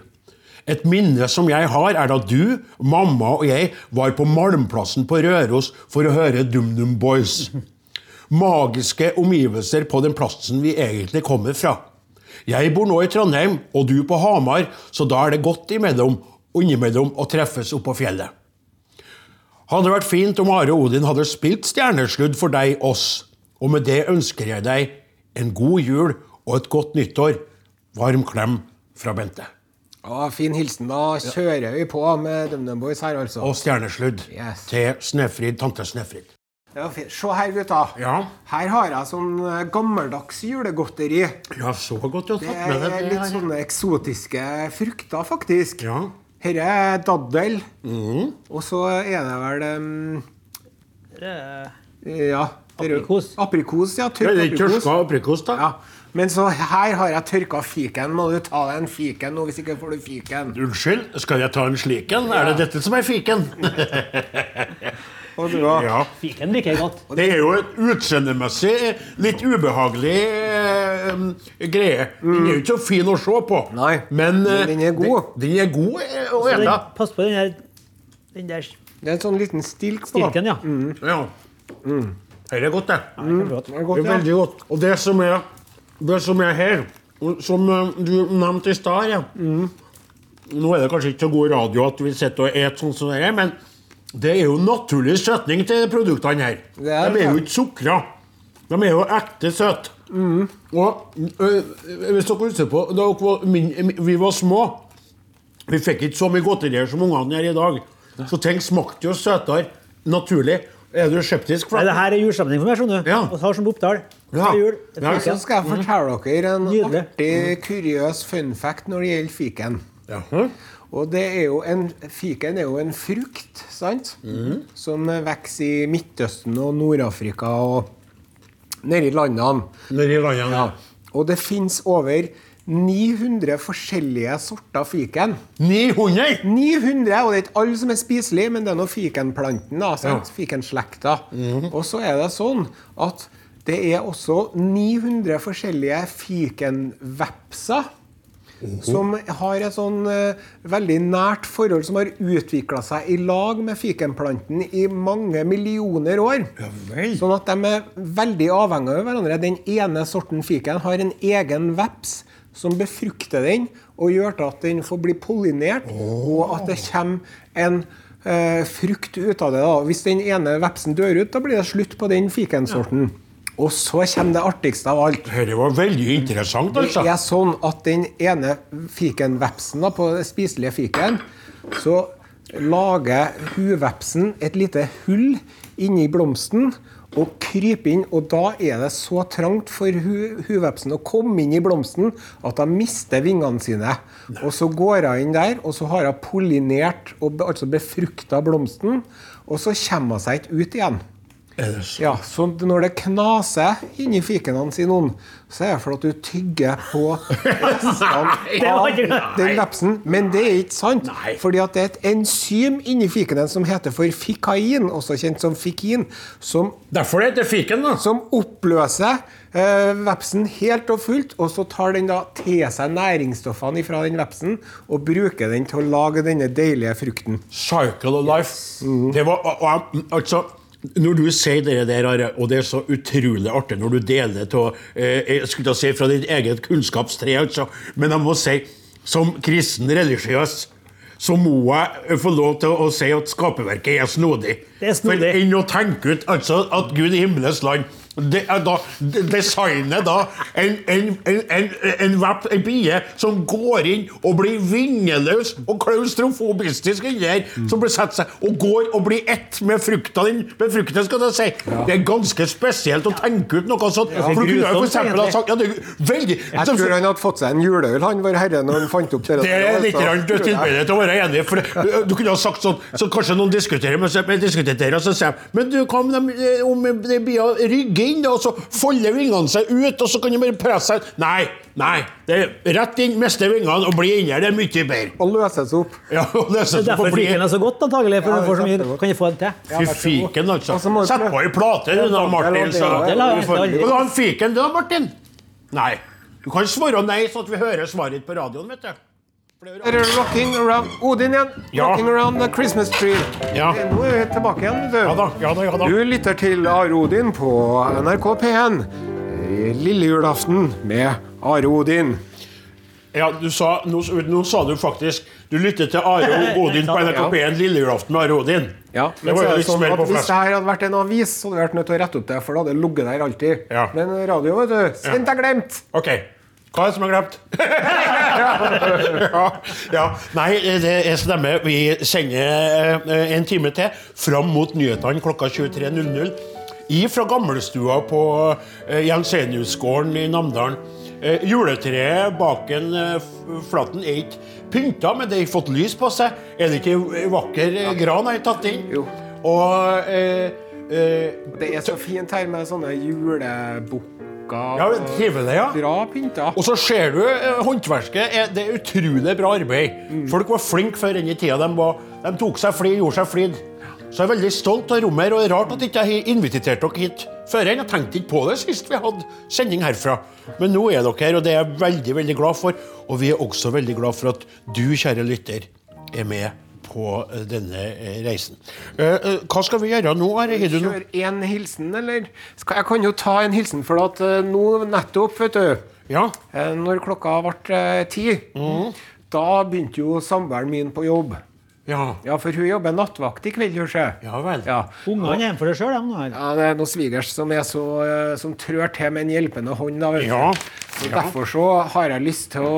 [0.69, 5.19] Et minne som jeg har, er da du, mamma og jeg var på Malmplassen på
[5.25, 7.49] Røros for å høre DumDum Boys.
[8.33, 11.75] Magiske omgivelser på den plassen vi egentlig kommer fra.
[12.49, 16.17] Jeg bor nå i Trondheim, og du på Hamar, så da er det godt imellom
[16.57, 18.31] innimellom å treffes oppå fjellet.
[19.71, 23.25] Hadde vært fint om Are Odin hadde spilt stjernesludd for deg, oss.
[23.63, 24.91] Og med det ønsker jeg deg
[25.39, 27.39] en god jul og et godt nyttår.
[27.97, 28.59] Varm klem
[28.99, 29.47] fra Bente.
[30.03, 30.89] Ja, fin hilsen.
[30.91, 33.41] Da kjører vi på med DumDum Boys her, altså.
[33.47, 34.65] Og stjernesludd Yes.
[34.67, 36.25] til Snefrid, tante Snefrid.
[36.75, 36.89] Ja.
[36.91, 37.83] Se her, gutta.
[38.01, 38.15] Ja.
[38.49, 41.21] Her har jeg sånn eh, gammeldags julegodteri.
[41.59, 43.29] Ja, så godt du har Det tatt med er deg litt her.
[43.35, 45.83] sånne eksotiske frukter, faktisk.
[45.85, 45.99] Ja.
[46.43, 47.61] Her er daddel.
[47.85, 48.33] Mm.
[48.49, 50.23] Og så er det vel um,
[51.21, 51.69] Eh, Ja.
[52.03, 52.47] det er Ja.
[52.79, 53.35] Aprikos.
[53.37, 54.07] Aprikos, ja.
[54.09, 54.83] Det Tørk er litt aprikos.
[54.83, 55.55] tørska aprikos, da.
[55.55, 55.73] Ja.
[56.13, 58.11] Men så her har jeg tørka fiken.
[58.13, 60.51] Må du ta deg en fiken nå, hvis ikke får du fiken.
[60.61, 62.27] Unnskyld, skal jeg ta en slik en?
[62.33, 63.47] Er det dette som er fiken?
[65.33, 65.71] Og du da?
[65.81, 65.99] Ja.
[66.21, 66.99] Fiken liker jeg godt.
[67.17, 68.73] Det er jo et utseendemessig
[69.25, 71.23] litt ubehagelig eh,
[71.73, 72.05] greie.
[72.21, 73.61] Den er jo ikke så fin å se på.
[73.73, 75.31] Nei, men, eh, men den er god.
[75.33, 76.75] Den, den er god eh, å ete.
[76.99, 77.49] pass på den der,
[78.37, 78.69] den der
[79.01, 80.13] Det er en sånn liten stilk på.
[80.13, 80.59] stilken, ja.
[81.01, 81.17] Ja.
[81.81, 83.01] Dette er godt, det.
[83.17, 83.25] Ja.
[83.25, 84.63] Det er Det er veldig godt.
[84.69, 85.39] Og det som er,
[86.03, 86.83] det som er her,
[87.43, 89.21] som eh, du nevnte i stad ja.
[90.53, 93.13] Nå er det kanskje ikke så god radio at vi sitter og spiser sånn som
[93.13, 93.53] det er, men
[94.13, 96.59] det er jo naturlig søtning til produktene her.
[96.77, 97.95] Det er De er jo ikke sukra.
[98.69, 99.93] De er jo ekte søte.
[100.13, 101.63] Og øh,
[102.13, 103.07] hvis dere husker på da
[104.03, 104.59] vi var små
[105.65, 108.27] Vi fikk ikke så mye godterier som ungene gjør i dag.
[108.29, 109.69] Så ting smakte jo søtere.
[110.05, 110.59] Naturlig.
[110.93, 111.71] Er du skeptisk?
[111.73, 113.09] Nei, det her er julestemning for meg, skjønner du.
[113.09, 113.21] Ja.
[113.33, 114.03] Og har som Oppdal.
[114.33, 114.51] Ja.
[114.53, 114.75] Jul.
[115.01, 117.01] Ja, Så skal jeg fortelle dere en Nydelig.
[117.01, 119.79] artig, kuriøs fun fact når det gjelder fiken.
[120.09, 120.21] Ja.
[120.93, 124.15] Og det er jo en, Fiken er jo en frukt sant?
[124.77, 127.89] som vokser i Midtøsten og Nord-Afrika og
[128.83, 129.63] nedi landene.
[129.89, 130.51] Nedi landene.
[130.53, 130.67] Ja.
[131.13, 132.27] Og det fins over
[132.65, 135.35] 900 forskjellige sorter fiken.
[135.59, 136.43] 900!
[136.47, 139.93] 900, og det er ikke alle som er spiselige, men det er nå fikenplanten, da,
[139.99, 140.31] sant?
[140.31, 141.17] fikenslekta.
[141.73, 142.67] Og så er det sånn
[143.03, 143.27] at
[143.67, 147.91] det er også 900 forskjellige fikenvepser.
[148.83, 150.39] Som har et sånn uh,
[150.71, 156.45] veldig nært forhold, som har utvikla seg i lag med fikenplanten i mange millioner år.
[156.55, 156.69] Ja,
[157.19, 157.89] Sånn at de er
[158.21, 159.39] veldig avhengige av hverandre.
[159.43, 162.21] Den ene sorten fiken har en egen veps
[162.53, 167.19] som befrukter den og gjør til at den får bli pollinert, og at det kommer
[167.57, 167.83] en
[168.25, 169.61] eh, frukt ut av det.
[169.65, 169.75] da.
[169.87, 173.11] Hvis den ene vepsen dør ut, da blir det slutt på den fikensorten.
[173.53, 175.27] Og så kommer det artigste av alt.
[175.29, 177.03] Dette var veldig interessant, altså.
[177.05, 178.57] Det er sånn at den ene
[178.95, 181.19] fikenvepsen da, på den spiselige fiken,
[181.83, 182.07] så
[182.53, 185.37] lager huvepsen et lite hull
[185.81, 186.73] inni blomsten
[187.19, 188.03] og kryper inn.
[188.13, 192.11] Og da er det så trangt for hu huvepsen å komme inn i blomsten
[192.45, 193.97] at hun mister vingene sine.
[194.41, 199.03] Og så går hun inn der, og så har hun pollinert og altså befrukta blomsten,
[199.47, 201.01] og så kommer hun seg ikke ut igjen.
[202.01, 205.11] Ja, så når det knaser inni fikenene sine noen,
[205.53, 207.01] så er det fordi at du tygger på
[207.61, 208.87] restene av
[209.37, 209.99] den vepsen.
[210.09, 211.11] Men det er ikke sant.
[211.11, 211.35] Nei.
[211.37, 215.53] Fordi at det er et enzym inni fikenen som heter for fikain, også kjent som
[215.57, 216.07] fikin,
[216.41, 217.93] som, Derfor heter det fiken, da.
[218.01, 219.21] som oppløser
[219.53, 224.17] eh, vepsen helt og fullt, og så tar den da til seg næringsstoffene fra den
[224.21, 224.57] vepsen
[224.89, 227.43] og bruker den til å lage denne deilige frukten.
[227.53, 228.57] Cycle of life.
[229.13, 229.45] Det var
[230.09, 230.47] altså
[230.99, 234.79] Når du sier det der, og det er så utrolig artig når du deler av
[234.95, 237.69] eh, jeg skulle si fra ditt eget kunnskapstre, altså.
[237.95, 238.57] men jeg må si,
[239.07, 240.57] som kristen religiøs
[241.23, 244.57] så må jeg få lov til å si at skaperverket er snodig.
[244.81, 245.21] Det er snodig.
[245.23, 247.87] For enn å tenke ut altså, at Gud i himmelens land
[248.17, 250.17] det er da, de- designer da
[250.59, 251.69] en, en, en, en,
[252.05, 257.81] en, vept- en bie som går inn og blir vingeløs og klaustrofobistisk inni her, som
[257.81, 261.47] blir satt seg og går og blir ett med frukta den befrukter, skal jeg si.
[261.87, 264.13] Det er ganske spesielt å tenke ut noe sånt.
[264.13, 265.79] For du kunne jo for eksempel ha sagt ja, det er
[266.13, 269.13] veldig Jeg tror han hadde fått seg en juleøl, han var herre, når han fant
[269.17, 269.39] opp det.
[269.43, 271.43] det er litt tilbøyelig til å være enig.
[271.49, 274.99] For du, du kunne ha sagt sånn, så kanskje noen diskuterer, men så, men diskuterer,
[275.03, 278.39] så sier de Men du, hva om de, om det blir å rygge inn, og
[278.43, 281.45] så folder vingene seg ut, og så kan de bare presse seg Nei,
[281.79, 282.03] nei.
[282.27, 284.43] Det er rett inn, miste vingene og bli inni her.
[284.43, 285.11] Det er mye bedre.
[285.23, 285.97] Og løses opp.
[286.13, 286.83] Ja, og løses opp.
[286.83, 288.23] Det er derfor fiken er så godt, antagelig.
[288.25, 289.59] For Ja, du får så mye, kan du få den til?
[289.73, 290.79] Fy fiken, altså.
[290.83, 292.75] Du Sett på ei plate, du, da, Martin.
[292.75, 292.91] Så.
[293.07, 295.09] Vil du ha en fiken, da, Martin?
[295.73, 295.93] Nei.
[296.43, 299.03] Du kan svare nei, sånn at vi hører svaret på radioen, vet du.
[299.63, 301.47] Rocking around Odin igjen.
[301.71, 301.83] Ja.
[301.87, 303.15] Rocking around the Christmas tree.
[303.55, 303.69] Ja.
[303.91, 304.91] Nå er vi tilbake igjen.
[304.91, 304.97] du.
[304.97, 305.87] Ja da, ja da, ja da.
[305.87, 307.51] Du lytter til Are Odin på
[308.03, 308.83] NRK P1.
[309.53, 312.17] i Lille julaften med Are Odin.
[313.13, 317.23] Ja, du sa, nå, nå sa du faktisk Du lytter til Are Odin på NRK
[317.31, 318.67] P1 lille julaften med Are Odin.
[318.91, 321.39] Ja, men det så er det sånn at Hvis det her hadde vært en avis,
[321.39, 323.27] så hadde vi vært nødt til å rette opp det, for det hadde ligget der
[323.29, 323.67] alltid.
[323.71, 323.87] Ja.
[323.95, 325.83] Men radio, vet du, sint er glemt.
[325.95, 326.09] Ok.
[326.73, 327.35] Hva er det som er glemt?
[329.21, 329.43] ja,
[329.93, 330.05] ja.
[330.33, 330.49] Nei,
[330.81, 331.59] det er stemmer.
[331.65, 336.33] Vi sender eh, en time til fram mot nyhetene klokka 23.00.
[336.93, 338.23] I fra gammelstua på
[338.87, 340.79] eh, Jenseniusgården i Namdalen.
[341.21, 342.89] Eh, juletreet bak en
[343.69, 344.41] flaten er ikke
[344.73, 346.33] pynta, men det har fått lys på seg.
[346.57, 348.87] Er det ikke vakker gran jeg har tatt inn?
[348.97, 349.05] Jo.
[349.45, 350.49] Og eh,
[350.89, 354.32] eh, Det er så fint her med sånne julebukker.
[354.51, 355.67] Ja, trivelig, ja.
[355.73, 356.49] Bra pynta.
[356.57, 358.33] Og så ser du eh, håndverket.
[358.33, 360.27] er- Det er utrolig bra arbeid.
[360.29, 361.57] Folk var flinke før den i tida.
[361.57, 363.55] De, var, de tok seg flid, gjorde seg flid.
[364.13, 366.03] Så jeg er veldig stolt av rommet her, og det er rart at jeg ikke
[366.05, 367.65] har invitert dere hit før.
[367.65, 370.19] Jeg tenkte ikke på det sist vi hadde sending herfra.
[370.59, 372.73] Men nå er dere her, og det er jeg veldig veldig glad for.
[373.09, 375.65] Og vi er også veldig glad for at du, kjære lytter,
[376.13, 376.51] er med
[376.93, 378.59] på eh, denne eh, reisen.
[378.97, 380.29] Eh, Hva skal vi gjøre nå?
[380.43, 380.57] Are?
[380.61, 380.99] Har du noe?
[380.99, 382.27] Kjør en hilsen, eller?
[382.61, 386.27] Jeg kan jo ta en hilsen, for at nå nettopp, vet du Ja?
[386.77, 388.93] Når klokka ble ti, ti,
[389.33, 391.33] da begynte jo samboeren min på jobb.
[391.89, 392.13] Ja.
[392.23, 394.13] Ja, for hun jobber nattvakt i kveld, gjør.
[394.23, 394.61] Ja vel.
[394.63, 394.77] Ja.
[395.09, 395.99] Ungene er hjemme for det sjøl, de.
[396.07, 396.27] nå.
[396.31, 397.81] Ja, det er noen svigers som, er så,
[398.39, 399.99] som trør til med en hjelpende hånd.
[399.99, 400.31] Da, vet du.
[400.31, 400.53] Ja.
[400.93, 402.77] Så Derfor så har jeg lyst til å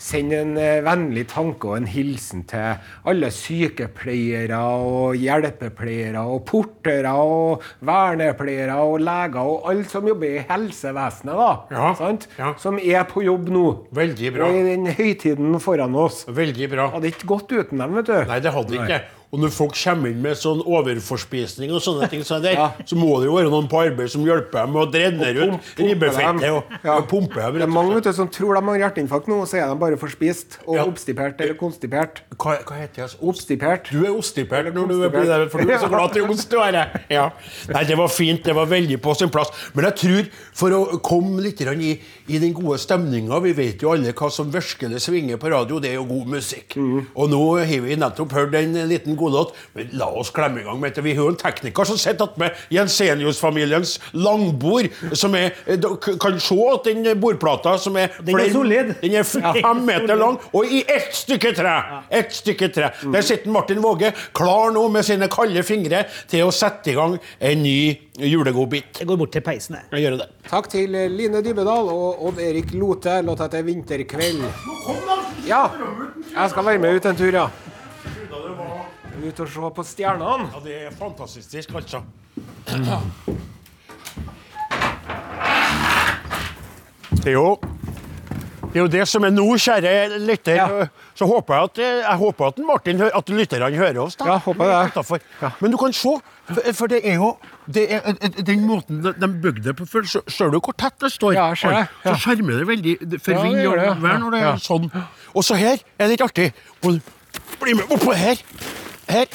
[0.00, 7.12] sende en eh, vennlig tanke og en hilsen til alle sykepleiere og hjelpepleiere og portere
[7.20, 11.50] og vernepleiere og leger og alle som jobber i helsevesenet, da.
[11.76, 12.28] Ja, Sant?
[12.40, 12.54] ja.
[12.60, 13.64] Som er på jobb nå.
[13.96, 14.48] Veldig bra.
[14.50, 16.24] Og i den høytiden foran oss.
[16.28, 16.90] Veldig bra.
[16.96, 18.16] Hadde ikke gått uten dem, vet du.
[18.30, 19.00] Nei, det hadde ikke.
[19.32, 22.70] Og når folk kommer inn med sånn overforspisning og sånne ting, så, der, Ja.
[22.84, 25.60] så må det jo være noen på arbeid som hjelper dem med å drenere ut
[25.78, 26.96] ribbefettet og, Ja.
[26.98, 27.54] og pumpe dem.
[27.54, 29.96] Det er mange vet som tror de har hjerteinfarkt nå, og så er de bare
[29.96, 30.84] forspist og Ja.
[30.84, 32.22] obstipert eller konstipert.
[32.36, 33.02] Hva, hva heter det?
[33.04, 33.18] altså?
[33.22, 33.90] Obstipert.
[33.90, 36.50] Du er ostipert når du blir der, for du er så glad til ost.
[36.50, 37.00] du er.
[37.08, 37.30] Ja.
[37.68, 38.42] Nei, det var fint.
[38.42, 39.50] Det var veldig på sin plass.
[39.74, 43.92] Men jeg tror, for å komme litt i, i den gode stemninga Vi vet jo
[43.92, 45.78] alle hva som virkelig svinger på radio.
[45.78, 46.76] Det er jo god musikk.
[47.14, 49.54] Og nå har vi nettopp hørt en liten godlåt.
[49.76, 50.98] Men la oss klemme i gang med.
[51.00, 55.54] Vi har jo en tekniker som sitter attmed Jensenius-familiens langbord, som er
[56.20, 58.94] kan se at den bordplata som er Den er solid.
[59.00, 61.76] Den er fem meter lang, og i ett stykke tre!
[62.10, 62.90] Ett stykke tre.
[63.12, 67.16] Der sitter Martin Våge klar nå med sine kalde fingre til å sette i gang
[67.40, 67.78] en ny
[68.20, 69.00] julegodbit.
[69.00, 69.76] Jeg går bort til peisen.
[69.78, 69.88] jeg.
[69.92, 70.28] Jeg gjør det.
[70.50, 73.20] Takk til eh, Line Dybedal og Odd-Erik Lote.
[73.24, 74.44] Låta heter 'Vinterkveld'.
[75.48, 75.66] Ja,
[76.34, 77.48] jeg skal være med ut en tur, ja.
[79.20, 80.46] Ut og se på stjernene.
[80.54, 82.02] Ja, det er fantastisk, altså.
[87.20, 87.58] Det er jo
[88.70, 90.54] det er jo det som er nå, kjære lytter.
[90.60, 90.84] Ja.
[91.18, 94.14] Så håper jeg at, jeg håper at Martin, at lytterne hører oss.
[94.16, 94.28] da.
[94.28, 94.70] Ja, håper
[95.10, 95.22] det.
[95.42, 95.50] Ja.
[95.60, 96.12] Men du kan se,
[96.78, 97.32] for- det er jo
[97.66, 98.12] det er,
[98.46, 100.06] den måten de- de bygde det på før.
[100.30, 101.34] Ser du hvor tett det står?
[101.34, 101.88] Ja, jeg ser det.
[102.04, 102.14] Ja.
[102.14, 104.86] Så skjermer det veldig for vind og vær når det er sånn.
[105.34, 106.52] Og så her er det litt artig.
[106.80, 108.38] Bli med oppå her.
[109.10, 109.26] Her.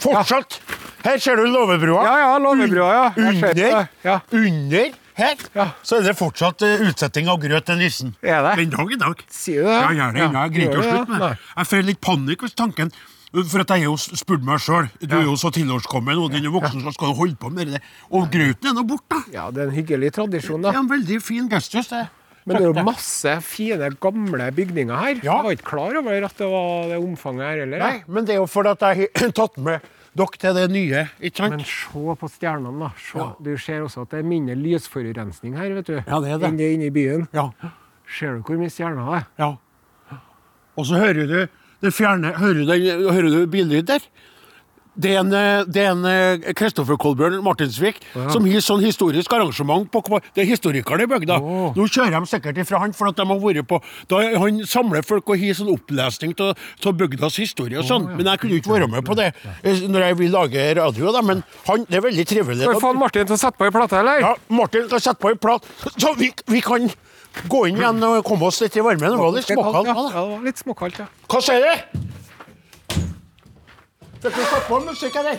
[0.00, 0.60] Fortsatt.
[1.04, 2.02] Her ser du låvebrua.
[2.04, 3.04] Ja, ja, låvebrua, ja.
[3.16, 3.70] Under, det,
[4.04, 4.18] ja.
[4.32, 5.66] under her Ja.
[5.82, 8.12] så er det fortsatt eh, utsetting av grøt til nissen.
[8.22, 8.52] Er det?
[8.62, 9.24] Den dag i dag.
[9.32, 9.78] Sier du det?
[9.80, 10.18] Ja, gjerne.
[10.22, 11.32] Ja, Ja, jeg greier ikke å slutte med det.
[11.56, 12.92] Jeg får litt panikk hvis tanken
[13.30, 14.88] For at jeg har jo spurt meg sjøl.
[14.98, 17.68] Du er jo så tilårskommen, og den er voksen, så skal du holde på med
[17.70, 17.78] det.
[18.10, 19.20] Og grøten er nå borte.
[19.30, 22.08] Ja, det er en hyggelig tradisjon, Det er en veldig fin gestus, det.
[22.50, 25.14] Men det er jo masse fine, gamle bygninger her.
[25.22, 25.38] Ja.
[25.38, 27.84] Jeg var ikke klar over at det var det omfanget her heller.
[27.86, 31.44] Nei, men det er jo fordi jeg har tatt med dere til det nye, ikke
[31.44, 31.54] sant?
[31.54, 32.90] Men se på stjernene, da.
[32.98, 33.26] Se.
[33.46, 35.96] Du ser også at det er mindre lysforurensning her, vet du.
[36.00, 36.48] Ja, det er det.
[36.50, 37.28] Enn det inne i byen.
[37.36, 37.46] Ja.
[38.10, 39.28] Ser du hvor mye stjerner det er?
[39.46, 39.52] ja.
[40.78, 41.38] Og så hører du
[41.82, 44.04] det fjerne Hører du, hører du billyd der?
[45.00, 49.32] Det er en, eh, det er en eh, Kristoffer Kolbjørn Martinsvik som har sånn historisk
[49.36, 50.02] arrangement på
[50.34, 51.38] Det er historikerne i bygda.
[51.40, 51.70] Oh.
[51.76, 55.06] Nå kjører de sikkert ifra han, for at de har vært på da, Han samler
[55.06, 58.08] folk og har sånn opplesning av bygdas historie og sånn.
[58.16, 59.30] Men jeg kunne ikke være med på det
[59.62, 61.22] eh, når jeg vil lage radio, da.
[61.24, 62.64] Men han, det er veldig trivelig.
[62.64, 64.20] Skal vi få Martin til å sette på ei plate, eller?
[64.24, 65.68] Ja, Martin kan sette på en plate.
[65.96, 66.88] så vi, vi kan
[67.50, 69.12] gå inn igjen og komme oss litt i varmen.
[69.14, 69.90] Det var litt småkaldt.
[69.90, 71.08] Ja, Ja, ja, det var litt småkaldt, ja.
[71.30, 72.10] Hva sier du?
[74.20, 75.38] Dere satt på musikk der.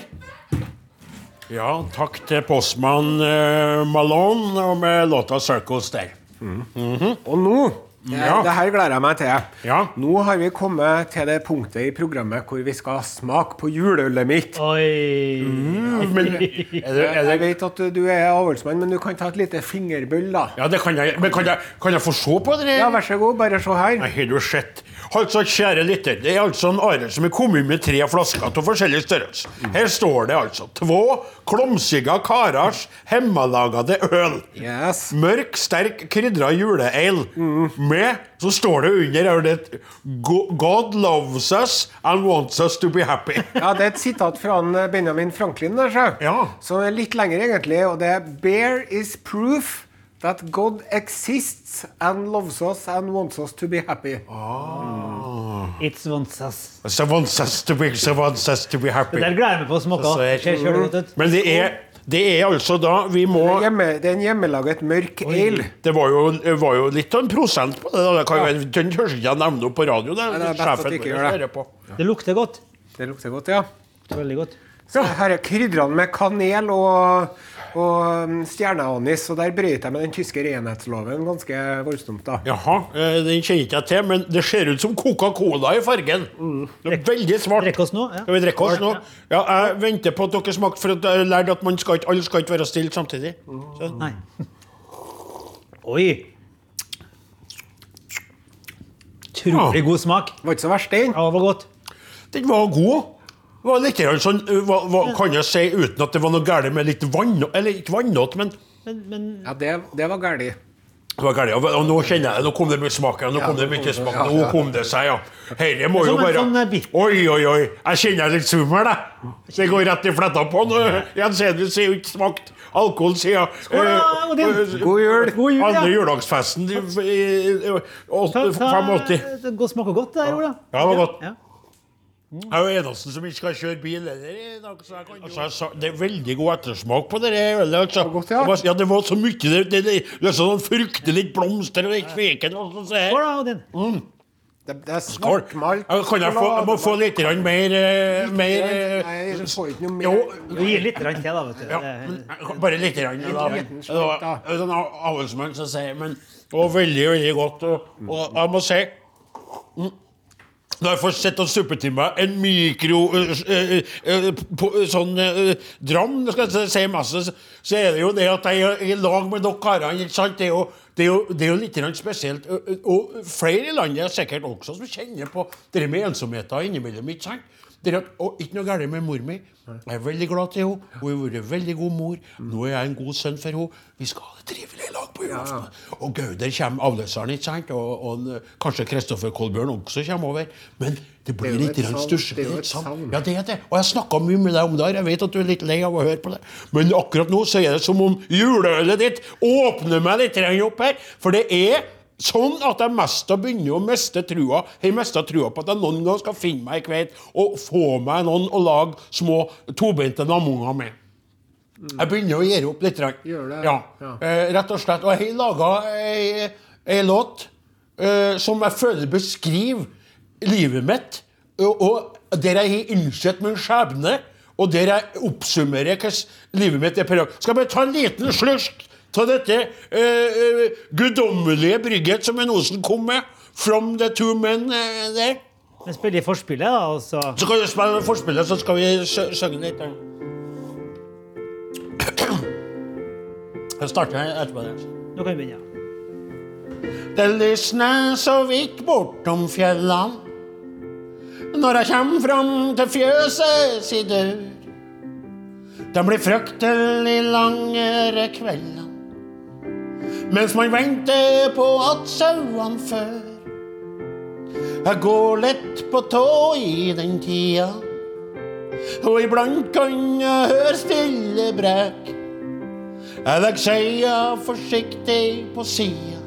[1.52, 6.14] Ja, takk til postmann eh, Malone og med låta 'Circles' der.
[6.42, 7.72] Og nå
[8.10, 8.42] Ja.
[8.42, 9.44] Det her gleder jeg meg til.
[9.64, 9.76] Ja.
[9.96, 14.26] Nå har vi kommet til det punktet i programmet hvor vi skal smake på juleølet
[14.26, 14.58] mitt.
[14.58, 15.46] Oi.
[16.16, 19.38] Men, er det, er Jeg vet at du er avholdsmann, men du kan ta et
[19.38, 20.48] lite fingerbøll, da.
[20.58, 21.14] ja, det kan jeg.
[21.22, 22.80] Men kan jeg, kan jeg få se på det?
[22.80, 24.00] Ja, vær så god, bare se her.
[24.02, 24.82] Nei, har du sett?
[25.12, 28.64] Altså, kjære lytter, det er altså en Arild som er kommet med tre flasker av
[28.64, 29.50] forskjellig størrelse.
[29.74, 31.00] Her står det altså to
[31.50, 34.38] klumsiga karers hjemmelagede øl.
[34.56, 35.10] Yes.
[35.12, 37.26] Mørk, sterk, krydra juleale.
[37.76, 39.82] Med så står det under er det,
[40.24, 43.36] God loves us and wants us to be happy.
[43.62, 46.08] Ja, Det er et sitat fra eh, Benjamin Franklin der, så.
[46.24, 46.48] Ja.
[46.64, 47.84] Som er litt lenger, egentlig.
[47.86, 49.82] Og det er Bear is proof
[50.22, 54.20] that God exists and loves us and wants us to be happy.
[55.82, 56.80] It's wants us.
[56.86, 59.18] So wants us to be, so wants us to be happy.
[59.18, 61.18] Det der gleder jeg meg på å er- ut.
[61.18, 65.22] Men det er, det er altså da Vi må Hjemme, det er en hjemmelaget mørk
[65.26, 65.70] ale.
[65.84, 66.24] Det var jo,
[66.58, 68.06] var jo litt av en prosent på det.
[68.20, 70.14] Det kan jo, Den tør ikke jeg nevne opp på radio.
[70.18, 71.96] Det, Nei, det er best at ikke gjør det.
[71.98, 72.62] Det lukter godt.
[72.98, 73.64] Det lukter godt, ja.
[74.12, 74.58] Veldig godt.
[74.92, 77.38] Så her er krydderne med kanel og,
[77.80, 79.24] og um, stjerneanis.
[79.32, 82.42] Og der brøt jeg med den tyske renhetsloven ganske voldsomt, da.
[82.50, 86.26] Jaha, eh, den kjenner ikke jeg til, men det ser ut som Coca-Cola i fargen.
[86.84, 87.64] Det er veldig svart.
[87.70, 88.10] Drikk oss nå.
[88.12, 88.26] Ja.
[88.26, 88.90] Skal vi drikke oss nå?
[89.32, 92.28] Ja, jeg venter på at dere smaker, for jeg lærte at man skal ikke, alle
[92.28, 93.34] skal ikke være stille samtidig.
[93.80, 93.94] Så.
[94.02, 94.12] Nei.
[95.88, 96.10] Oi.
[99.32, 100.36] Utrolig god smak.
[100.36, 101.16] Det var ikke så verst, den.
[101.16, 101.68] Ja, det var godt.
[102.36, 103.21] Den var god.
[103.62, 106.42] Det var litt sånn, eh, hva, hva kan jeg si uten at det var noe
[106.44, 108.52] galt med litt vann, eller ikke vannått, men
[108.86, 110.40] Men, men Ja, det, det var galt.
[110.40, 110.56] det
[111.22, 111.52] var galt.
[111.54, 113.22] Og og nå kjenner jeg det, nå kom det mye smak.
[113.22, 114.16] Ja, nå kom det mye smak.
[114.32, 115.20] Nå kom det seg, ja.
[115.60, 117.70] Herre må jo en bare sånn, Oi, oi, oi.
[117.86, 119.30] Jeg kjenner jeg litt summer, jeg.
[119.56, 121.04] Det går rett i fletta på den.
[121.16, 124.50] Jensenius har jo ikke smakt alkohol siden Odin.
[124.50, 125.32] eh, God jul!
[125.36, 125.94] God jul, Andre ja.
[126.00, 127.70] juledagsfesten i i- i-
[128.10, 129.58] åt- Ta- ta- 85.
[129.60, 130.56] Det smaker godt, det, Ola.
[130.74, 131.22] Ja, det var godt.
[132.32, 132.40] Ja.
[132.48, 135.90] Jeg er jo eneste som ikke skal kjøre bil heller jeg altså, jeg sa, det
[135.90, 137.76] er veldig god ettersmak på det ølet.
[137.82, 138.06] Altså.
[138.14, 138.40] godt, ja.
[138.40, 141.86] Det var- ja, det var så mye Det, det, det, det er sånn fryktelig blomster
[141.90, 142.56] og litt feken.
[142.56, 142.88] Og sånn.
[142.88, 144.02] Skål da, Odin.
[144.62, 145.86] Det, det er svartmalt.
[145.90, 149.48] Ja, Kan jeg få, jeg må få litt grann mer, litt mer eh, Nei, du
[149.50, 150.60] får ikke noe Jo, mer.
[150.62, 151.44] Vi gir litt grann til, da.
[151.50, 151.66] vet du.
[151.74, 152.96] ja, men, eh, bare litt.
[152.96, 154.36] Det var da.
[154.46, 157.64] det var en avholdsmann som sier Men det var veldig, veldig godt.
[157.64, 158.80] Og, og jeg må si
[159.82, 159.92] mm,
[160.82, 163.34] Når jeg får sett og suppet til meg en mikro øh,
[164.10, 165.12] øh, på, sånn
[165.78, 169.30] dram, skal jeg si masse, så- er det jo det at jeg er i lag
[169.30, 170.08] med dere karene.
[170.10, 170.64] Det er jo,
[170.98, 172.48] det det er jo litt spesielt.
[172.84, 177.10] Og, flere i landet er sikkert også som kjenner på det med ensomheten innimellom.
[177.10, 177.42] ikke sant?
[177.84, 179.40] Det er at, og ikke noe galt med mor mi.
[179.68, 180.82] Jeg er veldig glad til henne.
[181.02, 182.18] Hun har vært veldig god mor.
[182.40, 183.70] Nå er jeg en god sønn for henne.
[183.98, 185.70] Vi skal ha det trivelig på julaften.
[186.00, 187.72] Og Gauder kommer, avløseren, ikke sant?
[187.76, 190.50] Og, og kanskje Kristoffer Kolbjørn også kommer over.
[190.82, 190.98] Men
[191.28, 192.48] det blir jo litt stusslig.
[192.50, 192.66] Det.
[193.14, 193.58] Ja, det er det.
[193.70, 194.92] Og jeg snakka mye med deg om det.
[194.98, 196.42] Jeg vet at du er litt lei av å høre på det.
[196.74, 200.98] Men akkurat nå så er det som om juleølet ditt åpner meg litt opp her.
[201.22, 201.84] For det er
[202.22, 204.64] sånn at jeg mest begynner å miste trua.
[204.82, 208.00] Jeg mista trua på at jeg noen gang skal finne meg ei kveite og få
[208.04, 209.44] meg noen å lage små
[209.78, 211.01] tobeinte namunger med.
[211.82, 213.00] Jeg begynner å gjøre opp litt.
[213.26, 213.60] Gjør det?
[213.66, 213.76] Ja.
[214.02, 214.12] Ja.
[214.22, 215.04] Eh, rett og slett.
[215.08, 216.50] Og jeg har laga ei,
[216.86, 217.48] ei låt
[217.98, 219.88] eh, som jeg føler beskriver
[220.46, 221.22] livet mitt,
[221.62, 224.20] og, og der jeg har innsett min skjebne,
[224.62, 227.04] og der jeg oppsummerer hvordan livet mitt er.
[227.10, 228.86] per- Skal jeg bare ta en liten slurk
[229.18, 233.26] av dette eh, eh, guddommelige brygget som en Osen kom med?
[233.58, 235.40] From the two men eh, there.
[235.86, 237.22] Men spiller i forspillet, da, altså.
[237.42, 239.82] Så kan du spille forspillet, så skal vi synge litt.
[243.82, 244.62] Jeg starter etterpå.
[245.18, 245.68] Nå kan vi begynne.
[247.18, 250.30] Det lysner så vidt bortom fjellene
[251.52, 254.38] når jeg kommer fram til fjøset si dør.
[255.92, 258.82] Det blir fryktelig langere kvelder
[260.32, 263.18] mens man venter på at sauene før.
[264.86, 267.68] Jeg går lett på tå i den tida,
[269.04, 272.12] og iblant kan jeg høre stille brekk.
[273.22, 276.22] Jeg legger skeia forsiktig på sida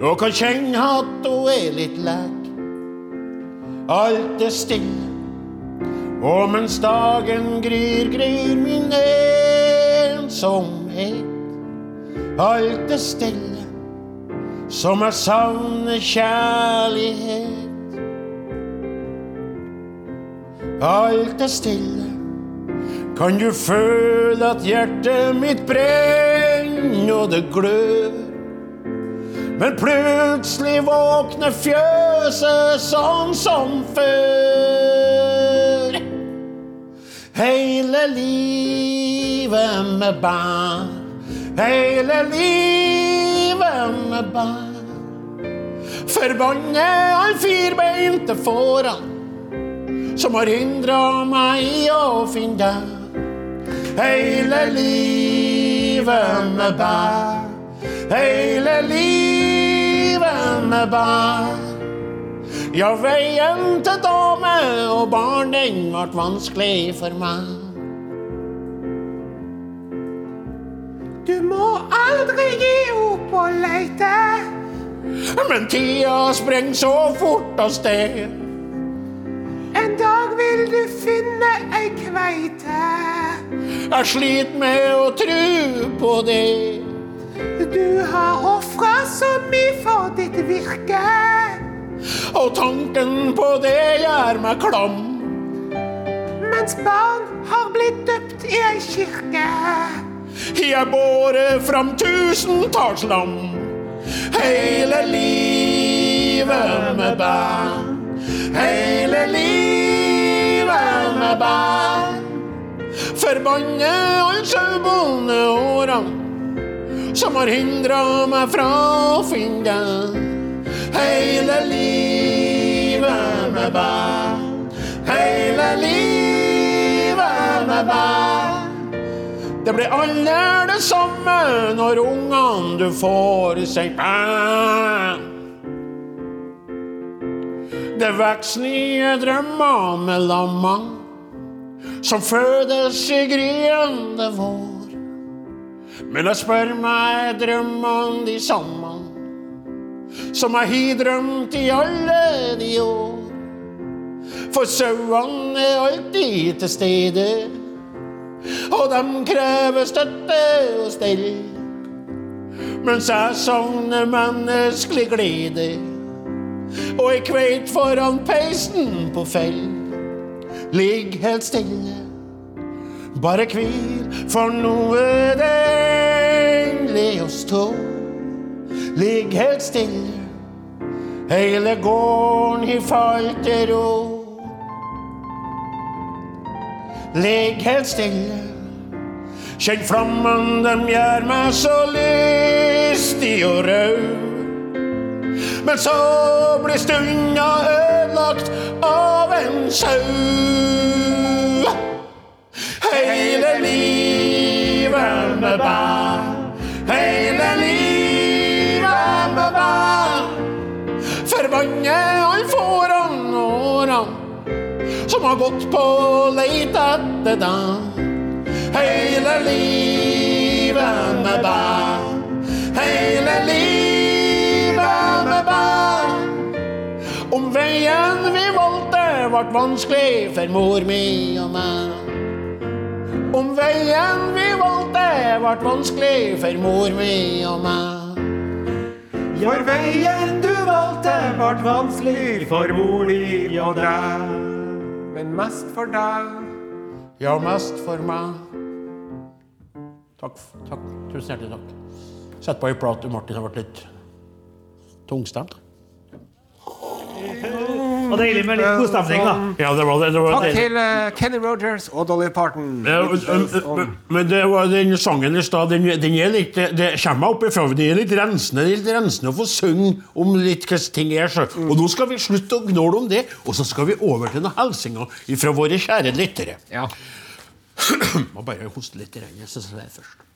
[0.00, 2.36] og kan kjenne at hun er litt lek.
[3.90, 5.08] Alt er stille,
[6.24, 8.92] og mens dagen gryr, gryr min
[10.16, 11.26] ensomhet.
[12.40, 13.66] Alt er stille,
[14.72, 17.69] som jeg savner kjærlighet.
[20.80, 22.06] Alt er stille,
[23.12, 28.14] kan du føle at hjertet mitt brenner og det glør.
[29.60, 36.00] Men plutselig våkner fjøset sånn som før.
[37.36, 40.88] Hele livet med barn,
[41.60, 44.80] hele livet med barn.
[46.08, 46.88] Forbanne
[47.20, 49.09] all firbeinte fårene
[50.20, 53.20] som har hindra meg i å finne deg.
[53.96, 57.46] Hele livet med bær,
[58.10, 61.56] Hele livet med bær.
[62.76, 64.52] Ja, veien til dame
[64.92, 67.48] og barn, den ble vanskelig for meg.
[71.24, 74.12] Du må aldri gi opp å leite.
[75.48, 78.39] Men tida sprenger så fort av sted.
[79.74, 82.78] En dag vil du finne ei kveite.
[83.90, 86.82] Jeg sliter med å tro på det.
[87.70, 91.04] Du har ofra så mye for ditt virke.
[92.34, 94.98] Og tanken på det gjør meg klam.
[96.50, 99.46] Mens barn har blitt døpt i ei kirke.
[100.60, 103.38] Jeg båret fram tusentalls lam.
[104.34, 107.99] Hele livet med barn.
[108.54, 112.14] Hele livet med barn.
[113.20, 113.94] Forbanne
[114.40, 116.20] alle sauebondeårene
[117.14, 118.68] som har hindra meg fra
[119.18, 120.14] å finne deg.
[120.94, 124.68] Hele livet med barn.
[125.08, 128.68] Hele livet med barn.
[129.64, 131.38] Det blir aldri det samme
[131.76, 135.29] når ungene du får seg barn.
[138.00, 141.00] Det nye drømmer mellom mange
[142.02, 144.94] som fødes i gryende vår.
[146.08, 148.94] Men jeg spør meg drømmene de samme
[150.32, 153.20] som jeg har drømt i alle de år.
[154.56, 157.28] For sauene er alltid til stede,
[158.72, 160.42] og de krever støtte
[160.78, 161.28] og stell.
[162.80, 165.89] Mens jeg savner menneskelig glede
[166.98, 169.62] og jeg kveit foran peisen på fell.
[170.72, 171.96] Ligg helt stille,
[173.22, 175.02] bare hvil, for noe
[175.40, 177.64] deilig det stå.
[178.96, 180.14] Ligg helt stille,
[181.30, 183.90] hele gården har falt ro.
[187.14, 188.40] Ligg helt stille,
[189.58, 194.29] kjenn flammen, dem gjør meg så lystig og rød.
[195.64, 195.90] Men så
[196.64, 198.50] blir stunda ødelagt
[198.82, 200.00] av en sau.
[202.92, 206.36] Hele livet med barn,
[206.88, 210.30] hele livet med barn.
[211.26, 215.84] Forbanne alle fårene og årene som har gått på
[216.36, 218.04] leit etter deg.
[218.74, 220.09] Hele livet
[229.30, 232.08] ble vanskelig for mor mi og meg.
[233.36, 235.06] Om veien vi valgte
[235.44, 237.14] ble vanskelig for mor mi
[237.46, 238.00] og meg.
[239.40, 244.26] For veien du valgte, ble vanskelig for mor di og deg.
[245.14, 246.34] Men mest for deg.
[247.22, 248.36] Ja, mest for meg.
[250.20, 250.36] Takk.
[250.68, 250.84] takk.
[251.14, 251.72] Tusen hjertelig takk.
[252.44, 253.84] Sett på ei plate, Martin har vært litt
[255.08, 255.56] tungstemt.
[258.10, 259.34] Og deilig med litt god stemning, da.
[259.62, 260.08] Ja, det var det.
[260.14, 260.54] det, var Takk det.
[260.56, 262.68] til eh, Kenny Rogers og Dolly Parton.
[262.86, 266.54] Ja, og- og- og- Men det var den sangen i stad, den, den er litt
[266.54, 268.64] Det kommer meg opp ifra, den er litt rensende.
[268.64, 271.28] Det er litt rensende å få synge om litt hvordan ting er.
[271.28, 271.46] Så.
[271.56, 274.40] Og nå skal vi slutte å gnåle om det, og så skal vi over til
[274.42, 275.06] noen hilsener
[275.36, 276.56] fra våre kjære lyttere.
[276.70, 276.86] Ja.
[278.34, 280.26] Må bare hoste litt i jeg synes det er først.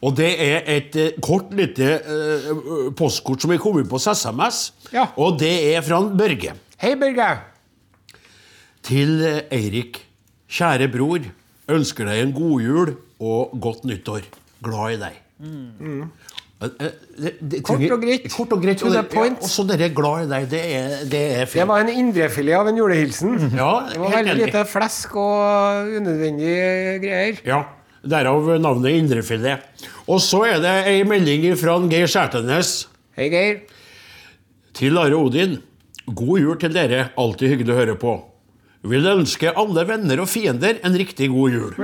[0.00, 4.70] Og det er et eh, kort, lite eh, eh, postkort som er kommet på SMS.
[4.94, 5.08] Ja.
[5.18, 6.52] Og det er fra en Børge.
[6.78, 7.28] Hei, Børge.
[8.86, 10.02] Til eh, Eirik.
[10.48, 11.24] Kjære bror.
[11.68, 14.28] Ønsker deg en god jul og godt nyttår.
[14.64, 15.18] Glad i deg.
[15.42, 16.06] Mm.
[16.58, 17.62] Det, det- det Mm.
[17.62, 18.24] Kort og greit.
[18.32, 18.78] Kort og greit.
[18.78, 19.38] To the det- point.
[19.42, 20.48] Ja, og dere glad i deg.
[20.50, 23.34] Det er, det er Det var en indrefilet av en julehilsen.
[23.62, 27.40] Ja, Det var veldig lite flesk og unødvendige greier.
[27.44, 27.62] Ja,
[28.08, 29.58] Derav navnet Indrefilet.
[30.06, 32.86] Og så er det ei melding fra Geir Skjærtenes.
[33.16, 33.58] Hei, Geir.
[34.72, 35.58] Til Are Odin.
[36.08, 37.10] God jul til dere.
[37.20, 38.14] Alltid hyggelig å høre på.
[38.88, 41.78] Vil ønske alle venner og fiender en riktig god jul.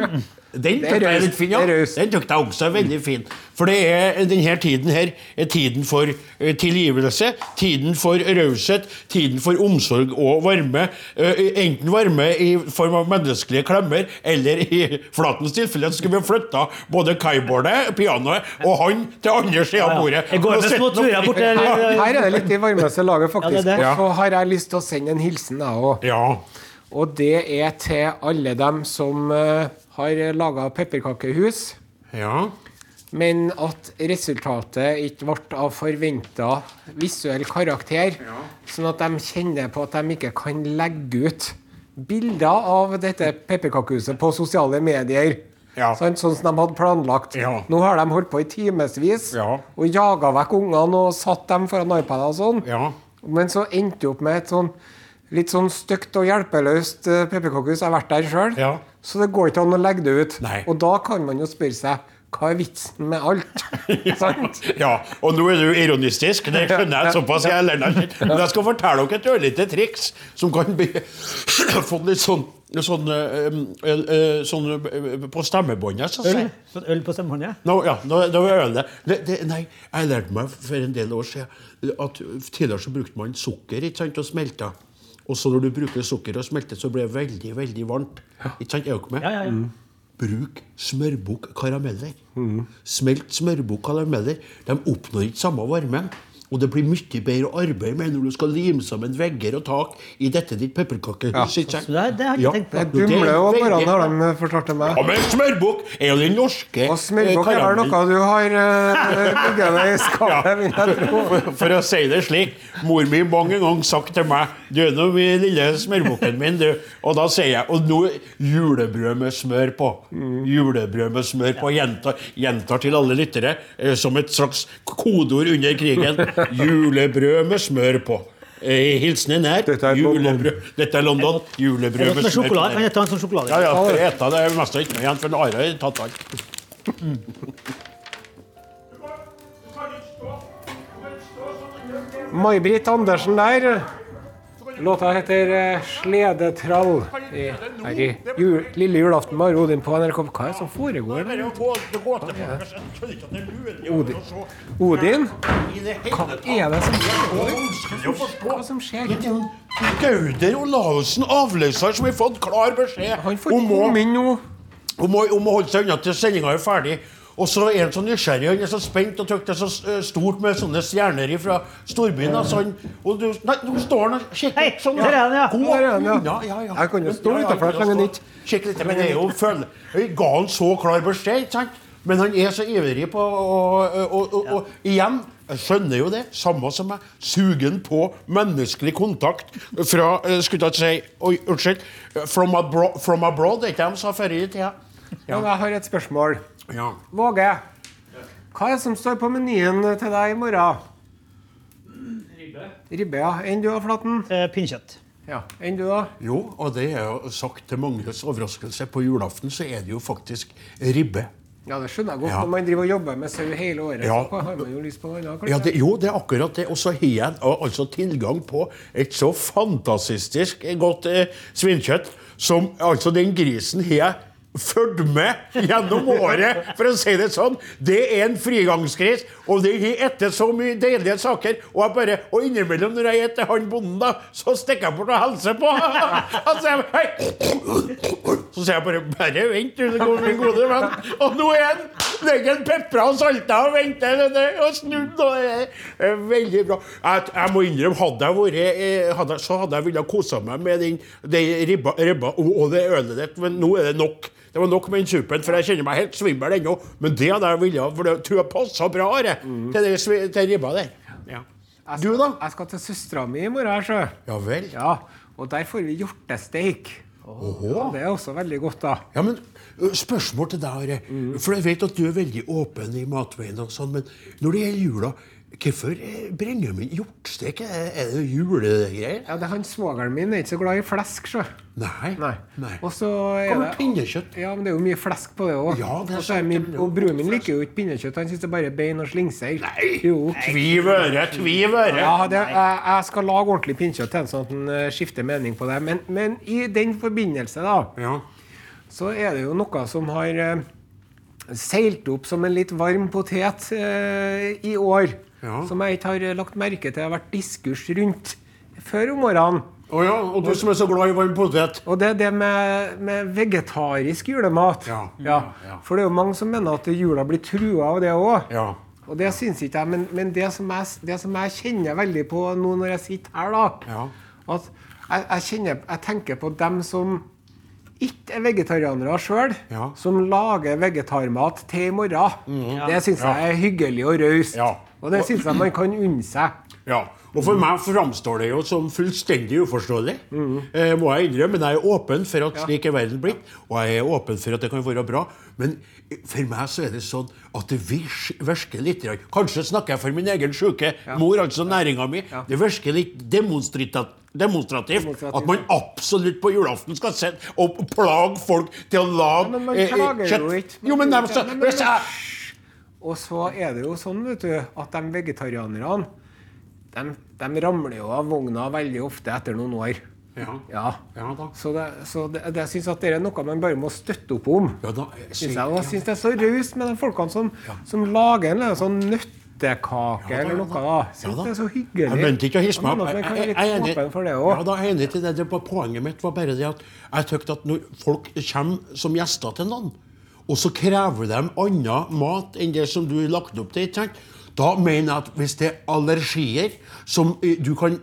[0.55, 1.61] Den Det er jeg litt fin, ja.
[1.67, 1.87] Det er.
[1.99, 3.25] Den tok jeg også veldig fin.
[3.55, 7.29] For det er denne tiden her er tiden for eh, tilgivelse,
[7.59, 10.89] tiden for raushet, tiden for omsorg og varme.
[11.17, 14.81] Eh, Enten varme i form av menneskelige klemmer, eller i
[15.17, 20.25] Flatens tilfelle skulle vi flytta både kaibordet, pianoet og han til andre sida av bordet.
[20.35, 21.63] Jeg går med små turer bort der.
[22.05, 23.65] Her er det litt i varmeste laget, Ja, faktisk.
[23.65, 23.91] det er det.
[23.95, 26.11] Og så har jeg lyst til å sende en hilsen, jeg òg.
[26.95, 27.01] Ja.
[27.01, 29.67] Og det er til alle dem som eh,
[29.97, 31.75] har laga pepperkakehus,
[32.15, 32.45] ja.
[33.11, 36.63] men at resultatet ikke ble av forventa
[36.95, 38.15] visuell karakter.
[38.71, 41.51] Sånn at de kjenner på at de ikke kan legge ut
[41.95, 42.47] bilder
[42.79, 45.37] av dette pepperkakehuset på sosiale medier.
[45.75, 45.91] Ja.
[45.99, 47.35] Sånn, Sånn som de hadde planlagt.
[47.35, 47.65] Ja.
[47.67, 49.59] Nå har de holdt på i timevis Ja.
[49.77, 52.63] og jaga vekk ungene og satt dem foran iPader og sånn.
[52.67, 52.93] Ja.
[53.27, 54.71] Men så endte det opp med et sånn
[55.35, 57.81] litt sånn stygt og hjelpeløst uh, pepperkakehus.
[57.81, 58.59] Jeg har vært der sjøl.
[58.61, 58.73] Ja.
[59.05, 60.37] Så det går ikke an å legge det ut.
[60.45, 60.63] Nei.
[60.69, 63.63] Og da kan man jo spørre seg hva er vitsen med alt?
[64.11, 64.33] ja,
[64.81, 67.47] Ja, og nå er du ironistisk, det skjønner jeg såpass.
[67.47, 68.17] jeg lærer deg.
[68.25, 70.89] Men jeg skal fortelle dere et ørlite triks som kan bli
[71.91, 72.43] få litt sånn,
[72.83, 73.47] sånn, eh,
[73.87, 76.17] eh, eh, sånn eh, på stemmebåndet.
[76.17, 76.43] Så å si.
[76.43, 77.63] Øl, sånn øl på stemmebåndet?
[77.71, 79.63] No, ja, nå, nå er ølet det, det, Nei,
[79.93, 82.19] jeg lærte meg for en del år siden at
[82.51, 84.73] tidligere så brukte man sukker ikke sant, og smelta.
[85.29, 88.21] Og så når du bruker sukker og smelter, så blir det veldig veldig varmt.
[88.61, 88.87] Ikke sant?
[88.87, 89.25] Er dere med?
[89.25, 89.53] Ja, ja, ja.
[90.21, 92.13] Bruk smørbukk karameller.
[92.85, 94.37] Smelt smørbukk karameller.
[94.69, 96.11] De oppnår ikke samme varmen.
[96.55, 99.65] Og det blir mye bedre å arbeide med når du skal lime sammen vegger og
[99.67, 101.57] tak i dette ditt pepperkakehus.
[101.67, 101.89] sant?
[101.91, 103.01] Det, det har jeg ikke tenkt Det på.
[103.01, 104.95] er dumle og veldig- har de fortalt til meg.
[105.01, 108.55] Ja, men smørbukk er jo den norske Og smørbukk eh, er vel noe du har
[108.55, 111.23] uh, deg i skapet, vil jeg tro.
[111.33, 112.55] for, for å si det slik,
[112.87, 116.69] mor mi mange ganger sagt til meg Du er nå min lille smørbukken min, du.
[117.03, 118.01] Og da sier jeg Og nå
[118.39, 119.91] julebrød med smør på.
[120.47, 121.73] Julebrød med smør på.
[121.75, 126.19] Gjentar, gjentar til alle lyttere eh, som et slags kodeord under krigen.
[126.53, 128.21] Julebrød med smør på.
[128.65, 130.25] Eh, Hilsenen er Dette er London.
[130.39, 130.73] julebrød.
[130.77, 131.41] Dette er London.
[131.59, 132.31] Julebrød med smør.
[132.31, 132.73] sjokolade.
[132.75, 133.49] Kan jeg ta en sånn sjokolade?
[133.49, 136.15] Ja, ja, for eta det er mest ikke med igjen, for Are har tatt alt.
[142.33, 143.83] May-Britt Andersen der.
[144.81, 147.03] Låta heter eh, 'Sledetrall'.
[147.33, 147.55] I,
[147.85, 150.17] her i jul, lille julaften med Odin på NRK.
[150.17, 151.21] Hva er det som foregår?
[151.21, 151.51] Er er å
[153.91, 154.17] Odin.
[154.81, 155.29] Odin?
[156.11, 158.49] Hva er det som er forstå.
[158.49, 159.11] Hva som skjer?
[159.11, 164.39] Er Gauder Olavsen, avløser, som har fått klar beskjed Han får komme inn nå.
[164.99, 166.99] om, å, om å holde seg unna til sendinga er ferdig.
[167.35, 170.01] Og så er han så nysgjerrig, han er så spent og trykker er så eh,
[170.07, 171.61] stort med sånne stjerner fra
[171.91, 172.35] storbyen.
[172.39, 175.01] Altså han, og du, nei, nå står han og kikker sånn.
[175.03, 175.49] ja.
[175.51, 175.95] Han, ja.
[175.99, 176.77] unna, ja, ja.
[176.79, 179.29] Jeg kan jo stå Ja, ja, så lenge han Kikk litt, men det er jo
[179.33, 179.65] føl...
[179.95, 181.81] Jeg ga han så klar beskjed, ikke sant?
[182.05, 186.23] Men han er så ivrig på Og, og, og, og igjen, jeg skjønner jo det,
[186.37, 189.51] samme som meg, sugen på menneskelig kontakt
[189.89, 191.85] fra eh, Skulle jeg ikke si Oi, unnskyld.
[192.31, 194.75] From abroad, from abroad det ikke de sa før i tida.
[195.27, 196.39] Men jeg har et spørsmål.
[196.73, 196.95] Ja.
[197.13, 197.49] Våge,
[198.55, 200.83] hva er det som står på menyen til deg i morgen?
[202.39, 202.69] Ribbe.
[202.95, 203.33] Ribbe, ja.
[203.51, 204.23] Enn du Flaten?
[204.31, 204.99] Eh, Pinnkjøtt.
[205.29, 205.43] Ja.
[205.65, 206.03] Enn du da?
[206.23, 208.87] Jo, og det er jo sagt til manges overraskelse.
[208.93, 211.27] På julaften så er det jo faktisk ribbe.
[211.65, 212.31] Ja, det skjønner jeg godt.
[212.35, 212.41] Ja.
[212.45, 214.19] Når man driver og jobber med sau hele året, Ja.
[214.29, 215.49] så har man jo lyst på noe annet.
[215.49, 216.67] Ja, det, jo, det er akkurat det.
[216.69, 223.11] Og så har jeg altså tilgang på et så fantastisk godt eh, svinkjøtt som altså
[223.17, 224.15] den grisen har jeg
[224.59, 225.35] fulgt med
[225.67, 227.57] gjennom året, for å si det sånn.
[227.83, 231.59] Det er en frigangskris, og det gir etter så mye deilige saker.
[231.75, 234.99] Og jeg bare, og innimellom når jeg er etter han bonden, da, så stikker jeg
[234.99, 235.75] bort og hilser på.
[236.65, 237.07] Sier hei.
[238.55, 240.91] Så sier jeg bare bare vent, du, min gode venn.
[241.19, 241.83] Og nå er han
[242.27, 244.13] ligger pepra og salta og venta
[244.67, 245.21] og snudd.
[245.25, 245.35] Og
[245.99, 246.79] det veldig bra.
[247.05, 250.65] Jeg, jeg må innrømme, hadde jeg vært eh, hadde, så hadde jeg villet kosa meg
[250.65, 254.31] med den, den ribba, ribba og, og det ølet ditt, men nå er det nok.
[254.55, 256.77] Det var nok med den suppen, for jeg kjenner meg helt svimmel ennå.
[257.03, 259.97] Men det hadde jeg villet, for det tror jeg passa bra Are, til, det,
[260.37, 260.93] til ribba der.
[261.27, 261.41] Ja.
[261.85, 262.29] Skal, Du, da?
[262.41, 264.05] Jeg skal til søstera mi i morgen, sjø.
[264.31, 264.69] Ja vel.
[264.73, 264.93] Ja,
[265.35, 266.93] og der får vi hjortesteik.
[267.25, 268.95] Ja, det er også veldig godt, da.
[269.17, 269.39] Ja, men
[269.79, 270.99] Spørsmål til deg, Are.
[271.39, 274.13] For jeg vet at du er veldig åpen i matveien, og sånn, men
[274.45, 275.15] når det gjelder jula,
[275.55, 275.95] hvorfor
[276.39, 277.61] bringer man hjortstek?
[277.63, 279.21] Er det julegreier?
[279.27, 281.45] Ja, det er han Svogeren min er ikke så glad i flesk, Så.
[281.75, 282.13] Nei.
[282.19, 282.73] Nei.
[282.87, 283.09] Og så
[283.41, 284.37] er Hva med pinnekjøtt?
[284.39, 285.81] Ja, men det er jo mye flesk på det òg.
[285.81, 288.21] Ja, og, broren min liker jo ikke pinnekjøtt.
[288.21, 289.63] Han syns det er bare bein og slingseier.
[289.65, 289.89] Nei.
[290.05, 290.19] Jo.
[290.47, 291.99] Tviv øre, tviv øre.
[291.99, 295.27] Ja, det, jeg, jeg skal lage ordentlig pinnekjøtt til ham, sånn at han eh, skifter
[295.27, 295.81] mening på det.
[295.83, 298.21] Men, men i den forbindelse, da, Ja.
[298.95, 300.65] Så er det jo noe som har eh,
[301.59, 305.17] seilt opp som en litt varm potet eh, i år.
[305.45, 305.61] Ja.
[305.69, 308.37] Som jeg ikke har lagt merke til har vært diskurs rundt
[308.85, 309.65] før om morgenen.
[309.95, 311.83] Å ja, og du som er så glad i varm potet.
[311.85, 314.89] Og det er det med, med vegetarisk julemat.
[314.89, 315.03] Ja.
[315.23, 315.43] Ja.
[315.85, 318.49] For det er jo mange som mener at jula blir trua av det òg.
[318.55, 318.71] Ja.
[319.05, 322.25] Og det syns ikke jeg, men, men det, som jeg, det som jeg kjenner veldig
[322.31, 324.07] på nå når jeg sitter her, da Ja.
[324.55, 324.67] At
[325.05, 327.19] jeg, jeg, kjenner, jeg tenker på dem som
[328.01, 329.91] ikke er vegetarianere sjøl, Ja.
[329.95, 332.89] som lager vegetarmat til i morgen.
[332.89, 334.57] Det syns jeg er hyggelig og raust.
[335.03, 336.51] Og det syns jeg man kan unne seg.
[336.87, 337.05] Ja,
[337.35, 340.15] og For meg framstår det jo som fullstendig uforståelig.
[340.31, 340.59] Mm.
[340.73, 343.79] Eh, må jeg innrømme, Men jeg er åpen for at slik er verden blitt, og
[343.83, 345.27] jeg er åpen for at det kan være bra.
[345.59, 345.79] Men
[346.27, 350.29] for meg så er det sånn at det virker litt Kanskje snakker jeg for min
[350.29, 352.23] egen syke mor, altså næringa mi.
[352.49, 355.23] Det virker litt demonstrativt Demonstrativt.
[355.23, 359.77] at man absolutt på julaften skal sette og plage folk til å lage men man
[359.77, 360.57] klager eh, klager jo kjøtt.
[360.59, 360.89] ikke.
[360.89, 361.11] Jo, men.
[361.11, 361.81] Men- men- hvis
[363.05, 366.07] Og så er det jo sånn, vet du, at de vegetarianerne
[366.95, 370.01] de, de ramler jo av vogna veldig ofte etter noen år.
[370.35, 370.55] Ja.
[370.71, 370.85] Ja.
[371.15, 371.49] Ja da.
[371.55, 374.35] Så, det, så det, det, jeg syns at det er noe man bare må støtte
[374.35, 374.73] opp om.
[374.83, 375.69] Ja, da, jeg, syns ja.
[376.09, 377.51] det er så raust med de folkene som,
[377.87, 380.83] som lager en eller sånn nøttekake eller ja noe.
[380.87, 380.97] da.
[381.15, 382.09] Syns det er så hyggelig.
[382.09, 383.13] Jeg mente ikke å hisse meg opp.
[383.15, 385.37] Jeg- er enig- til det.
[385.39, 385.49] det.
[385.71, 386.83] Poenget mitt var bare det at
[387.15, 389.93] jeg tykte at når folk kommer som gjester til noen,
[390.45, 394.11] og så krever de annen mat enn det som du har lagt opp til?
[394.57, 396.75] Da mener jeg at hvis det er allergier
[397.11, 397.97] som du kan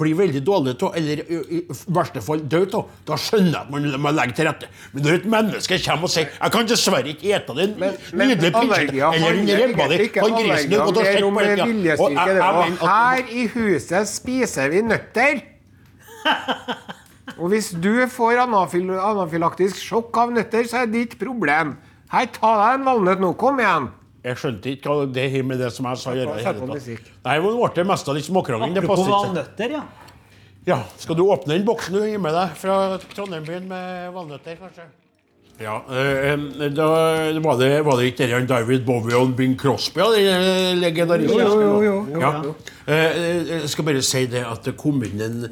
[0.00, 1.58] bli veldig dårlig av, eller i
[1.92, 4.70] verste fall dø av, da skjønner jeg at man må legge til rette.
[4.94, 7.76] Men når et menneske kommer og sier 'Jeg kan dessverre ikke ete den
[8.12, 10.88] nydelige allergier eller den ribba di, han grisen din, og.
[10.88, 10.94] Og
[11.68, 12.26] viljestyrke.
[12.26, 15.42] jeg- det Her i huset spiser vi nøtter.
[17.38, 21.76] Og hvis du får anafyl anafylaktisk sjokk av nøtter, så er det ditt problem.
[22.10, 23.36] Her, ta deg en valnøtt nå.
[23.36, 23.90] Kom igjen.
[24.26, 26.36] Jeg skjønte ikke hva det har med det som jeg sa å gjøre.
[27.24, 28.74] Nei, det ble mest av litt småkrangling.
[28.74, 29.18] Det passer ikke.
[29.28, 29.84] valnøtter, ja.
[30.68, 32.74] Ja, Skal du åpne den boksen du har med deg fra
[33.14, 34.88] Trondheim-byen med valnøtter, kanskje?
[35.58, 36.84] Ja, eh, eh, da
[37.42, 41.34] var det, var det ikke det David Bowie og Bing Crosby, ja, den legendariske?
[41.34, 42.20] Jo, jo, jo, jo.
[42.22, 42.30] Ja.
[42.86, 45.48] Eh, eh, Jeg skal bare si det at det kom inn en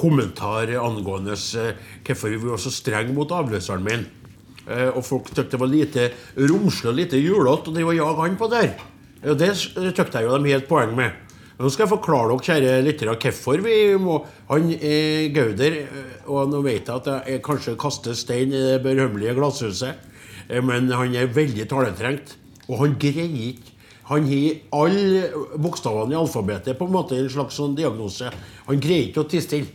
[0.00, 1.74] kommentar angående eh,
[2.06, 4.06] hvorfor vi var så strenge mot avløseren min.
[4.70, 8.22] Eh, Og folk syntes det var lite romslig og lite julete å drive og jage
[8.24, 8.70] han på der.
[9.26, 11.26] Og det syntes jeg jo de helt poeng med.
[11.60, 14.14] Nå skal jeg forklare dere, kjære lyttere, hvorfor vi må
[14.48, 18.78] Han eh, Gauder, eh, og nå vet jeg at jeg kanskje kaster stein i det
[18.86, 19.98] berømmelige glasshuset,
[20.48, 22.36] eh, men han er veldig taletrengt.
[22.70, 23.76] Og han greier ikke
[24.10, 25.20] Han har alle
[25.62, 28.26] bokstavene i alfabetet på en måte en slags sånn diagnose.
[28.66, 29.68] Han greier ikke å tie stille.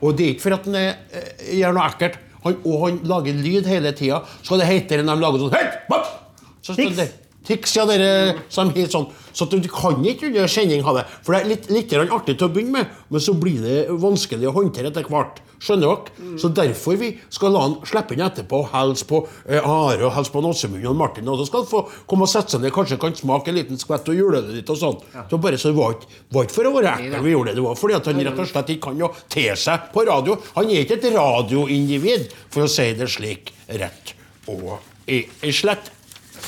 [0.00, 2.16] Og det er ikke for at han er, eh, gjør noe ekkelt.
[2.44, 4.22] Han, og han lager lyd hele tida.
[4.42, 5.76] Så det heter når de lager sånn!
[5.90, 6.08] Bopp!
[6.62, 7.04] Så står
[7.46, 7.76] Tics.
[7.76, 9.08] ja, dere som helt sånn.
[9.32, 11.06] Så du kan ikke under sending ha det.
[11.24, 14.50] For det er litt, litt artig til å begynne med, men så blir det vanskelig
[14.50, 15.40] å håndtere etter hvert.
[15.62, 16.38] Skjønner dere?
[16.42, 20.14] Så derfor vi skal la han slippe inn etterpå og hilse på eh, Are og
[20.16, 21.30] hilse på Nåsemund og Martin.
[21.30, 23.78] Og så skal han få komme og sette seg ned, kanskje kan smake en liten
[23.78, 24.98] skvett og juleølet ditt og sånn.
[25.30, 27.66] Så bare så var ikke, var ikke for å være ekkel vi gjorde det, det
[27.68, 30.38] var fordi at han rett og slett ikke kan å te seg på radio.
[30.58, 34.16] Han er ikke et radioindivid, for å si det slik rett
[34.50, 35.92] og i, i slett.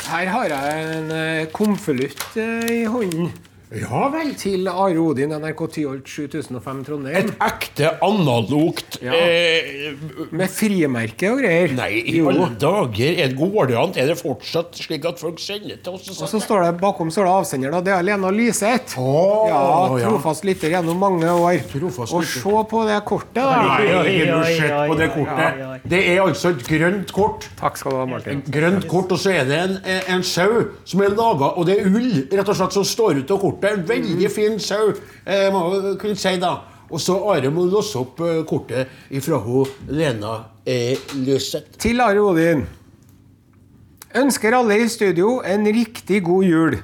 [0.05, 3.31] Her har jeg en eh, konvolutt eh, i hånden.
[3.75, 4.35] Ja vel.
[4.39, 7.17] til Are Odin, NRK Tyholt 7005 Trondheim.
[7.17, 9.13] Et ekte analogt Ja.
[9.13, 9.95] eh,
[10.31, 11.73] Med frimerke og greier.
[11.75, 12.29] Nei, i Jo.
[12.31, 13.19] alle dager!
[13.19, 13.93] Er det går det an?
[13.97, 16.09] Er det fortsatt slik at folk sender til oss?
[16.23, 17.81] Og så står det bakom står det avsender, da.
[17.81, 18.99] Det er Lena Lyseth.
[18.99, 20.09] Oh, ja, ja.
[20.09, 21.59] trofast lytter gjennom mange år.
[21.73, 23.63] Trofast Og se på det kortet, da.
[23.63, 25.59] Nei, jeg har ikke oi, sett på det oi, kortet.
[25.59, 25.81] oi, oi.
[25.85, 27.49] Det er altså et grønt kort.
[27.59, 28.43] Takk skal du ha, Martin.
[28.51, 29.79] Grønt kort, og så er det en,
[30.15, 33.31] en sau som er laga Og det er ull rett og slett som står ut
[33.31, 33.64] av kortet.
[33.71, 34.93] En veldig fin sau,
[35.25, 36.55] eh, må jeg kunne si da.
[36.91, 40.37] Og så Are må låse opp eh, kortet ifra hun Lena
[40.67, 41.79] eh, Løseth.
[41.81, 42.67] Til Are Odin.
[44.15, 46.77] Ønsker alle i studio en riktig god jul.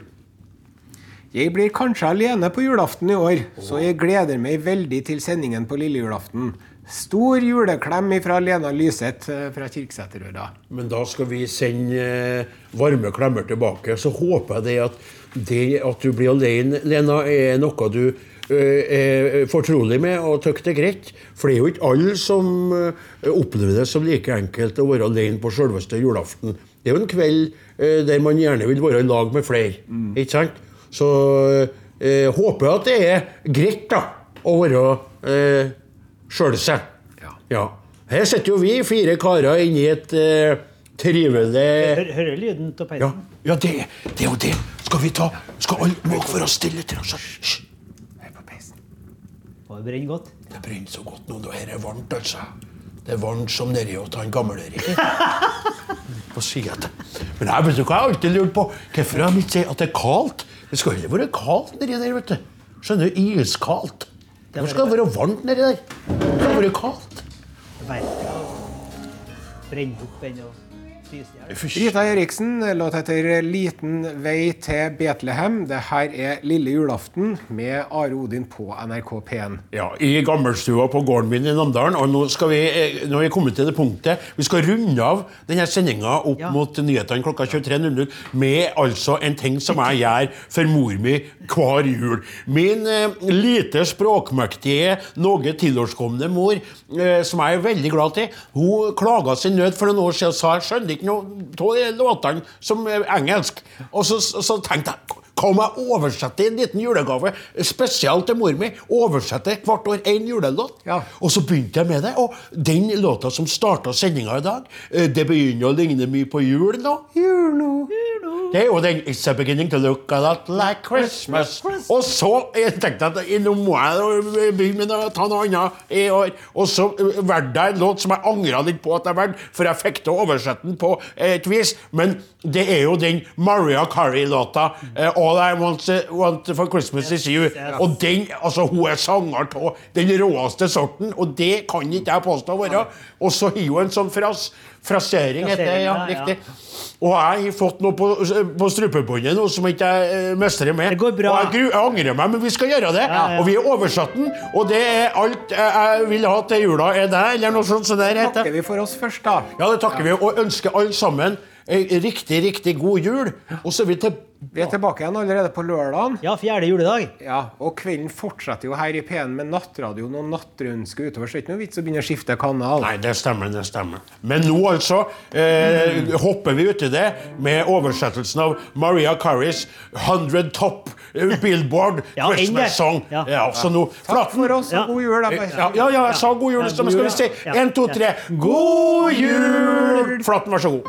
[1.30, 5.62] Jeg blir kanskje alene på julaften i år, så jeg gleder meg veldig til sendingen
[5.70, 6.48] på lille julaften.
[6.90, 10.48] Stor juleklem fra Lena Lyseth eh, fra Kirkeseterøra.
[10.74, 13.94] Men da skal vi sende eh, varme klemmer tilbake.
[13.94, 14.98] Så håper jeg det at
[15.34, 18.02] det at du blir alene, Lena, er noe du
[18.50, 21.12] eh, er fortrolig med og syns det er greit.
[21.38, 25.10] For det er jo ikke alle som eh, opplever det som like enkelt å være
[25.10, 26.56] alene på selveste julaften.
[26.80, 29.82] Det er jo en kveld eh, der man gjerne vil være i lag med flere.
[30.16, 30.62] Ikke sant?
[30.90, 31.10] Så
[32.00, 34.02] eh, håper jeg at det er greit da,
[34.42, 34.86] å være
[35.30, 35.76] eh,
[36.30, 36.88] sjøl seg.
[37.50, 37.64] Ja.
[38.10, 40.58] Her sitter jo vi, fire karer, inni et eh,
[40.98, 43.24] trivelig Hører, lyden av ja, peisen?
[43.46, 43.72] ja det,
[44.10, 44.54] det er jo det.
[44.90, 45.28] Skal vi ta
[45.62, 47.12] Skal alle våge for å stille til oss?
[47.14, 47.60] Hysj.
[48.18, 48.78] Hør på peisen.
[49.68, 50.30] Det brenner godt.
[50.50, 51.36] Det brenner så godt nå.
[51.44, 52.42] Dette er varmt, altså.
[53.06, 54.88] Det er varmt som nedi hos han gamle-Erik.
[56.34, 57.22] Hva sier jeg til?
[57.38, 58.64] Men jeg vet du hva jeg alltid lurt på?
[58.96, 60.44] Hvorfor de ikke sagt at det er kaldt?
[60.72, 62.50] Det skal heller være kaldt nedi der, vet du.
[62.82, 63.20] Skjønner du?
[63.44, 64.08] Iskaldt.
[64.56, 65.78] Hvor skal det være varmt nedi der.
[66.10, 67.22] Det skal være kaldt.
[69.70, 70.50] Brenner opp ennå.
[71.10, 75.66] Rita Eriksen, låt heter 'Liten vei til Betlehem'.
[75.68, 79.58] Det her er lille julaften med Are Odin på NRK P1.
[79.72, 81.96] Ja, I gammelstua på gården min i Namdalen.
[81.96, 85.02] Og nå, skal vi, eh, nå er vi kommet til det punktet Vi skal runde
[85.02, 86.50] av denne sendinga opp Ja.
[86.50, 91.84] mot nyhetene klokka 23.00 med altså en ting som jeg gjør for mor mi hver
[91.86, 92.22] jul.
[92.46, 98.94] Min eh, lite språkmektige, noe tilårskomne mor, eh, som jeg er veldig glad til, hun
[98.94, 102.44] klaga sin nød for noen år siden og sa jeg skjønner ikke noe av låtene
[102.60, 103.64] som er engelsk.
[103.90, 107.32] Og så, så tenkte jeg kan jeg oversette en liten julegave
[107.64, 108.70] spesielt til mor mi?
[108.90, 110.82] Oversette hvert år én julelåt?
[110.86, 111.00] Ja.
[111.20, 112.14] Og så begynte jeg med det.
[112.20, 116.42] Og den låta som starta sendinga i dag, eh, det begynner å ligne mye på
[116.44, 116.96] jul nå.
[117.16, 117.70] Jul nå.
[118.50, 121.60] Det er jo den It's a beginning to look a lot like Christmas.
[121.90, 125.84] Og så jeg tenkte jeg at nå må jeg begynne med å ta noe annet
[125.94, 126.32] i år.
[126.58, 129.46] Og så eh, valgte jeg en låt som jeg angra litt på at jeg valgte,
[129.54, 131.76] for jeg fikk til å oversette den på et vis.
[131.94, 134.70] Men det er jo den Maria Carrie-låta.
[134.96, 137.50] eh, All I want, want for Christmas is you.
[137.80, 142.26] Og den, altså Hun er sanger av den råeste sorten, og det kan ikke jeg
[142.26, 142.84] påstå å være.
[143.20, 144.50] Og så har hun en sånn fras,
[144.86, 145.78] frasering, heter det.
[145.84, 146.38] Ja, riktig.
[147.00, 148.10] Og jeg har fått noe på,
[148.60, 150.92] på strupebåndet nå som ikke jeg ikke mestrer med.
[150.94, 151.32] Det går bra.
[151.32, 153.04] Og jeg, jeg angrer meg, men vi skal gjøre det.
[153.06, 153.38] Ja, ja.
[153.40, 157.10] Og vi har oversatt den, og det er alt jeg, vil ha til jula er
[157.12, 157.88] det, eller noe sånt.
[157.88, 158.42] Så der heter.
[158.42, 159.40] Takker vi for oss først, da.
[159.58, 161.38] Ja, det takker vi, og ønsker alle sammen en
[161.70, 163.32] riktig, riktig god jul.
[163.62, 166.14] Og så er vi til Vi er tilbake igjen allerede på lørdagen.
[166.24, 167.10] Ja, fjerde juledag.
[167.20, 171.28] Ja, og kvelden fortsetter jo her i P1 med nattradioen og nattrønske utover.
[171.28, 172.80] Så det er ikke noe vits å begynne å skifte kanal.
[172.80, 174.00] Nei, det stemmer, det stemmer.
[174.24, 175.02] Men nå altså
[175.36, 177.04] eh, hopper vi uti det
[177.44, 179.66] med oversettelsen av Maria Carries
[180.06, 182.78] 100 Top eh, Billboard Ja, Christmas.
[182.80, 183.02] Song.
[183.12, 183.26] Ja.
[183.28, 184.86] Ja, så nå, Takk for oss, Ja.
[184.86, 185.20] og god jul.
[185.28, 185.34] da.
[185.36, 186.64] Ja, ja, ja, jeg sa god jul.
[186.72, 188.14] Så skal vi si én, to, tre.
[188.40, 190.16] God jul!
[190.24, 190.88] Flatten, vær så god.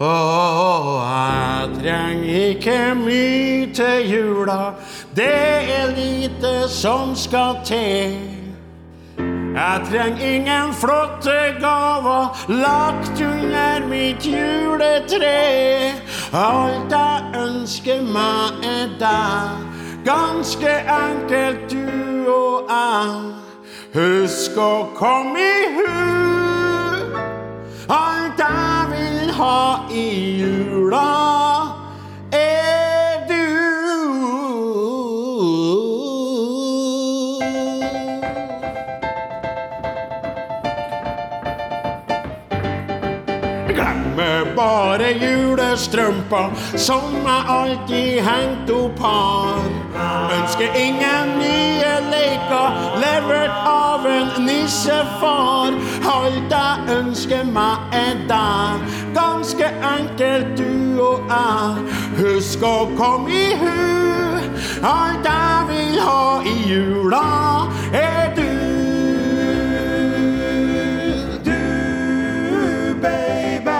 [0.00, 4.72] Åh, jeg trenger ikke mye til jula.
[5.16, 8.12] Det er lite som skal til.
[9.56, 15.32] Jeg trenger ingen flotte gaver lagt under mitt juletre.
[16.32, 19.64] Alt jeg ønsker meg, er deg.
[20.04, 23.32] Ganske enkelt, du og jeg.
[23.96, 26.36] Husk å komme i hu.
[27.88, 28.25] Alt
[29.36, 31.12] ha i jula,
[32.32, 33.44] er du.
[43.68, 46.42] Glemmer bare julestrømpa
[46.76, 49.68] som jeg alltid hengt opp har.
[50.38, 55.76] Ønsker ingen nye leker levert av en nissefar.
[56.06, 58.84] Alt jeg ønsker meg er deg,
[59.16, 61.84] ganske enkelt du og jeg.
[62.20, 63.76] Husk å komme i hu.
[64.86, 67.22] Alt jeg vil ha i jula,
[67.92, 68.50] er du.
[71.48, 71.60] Du,
[73.02, 73.78] baby.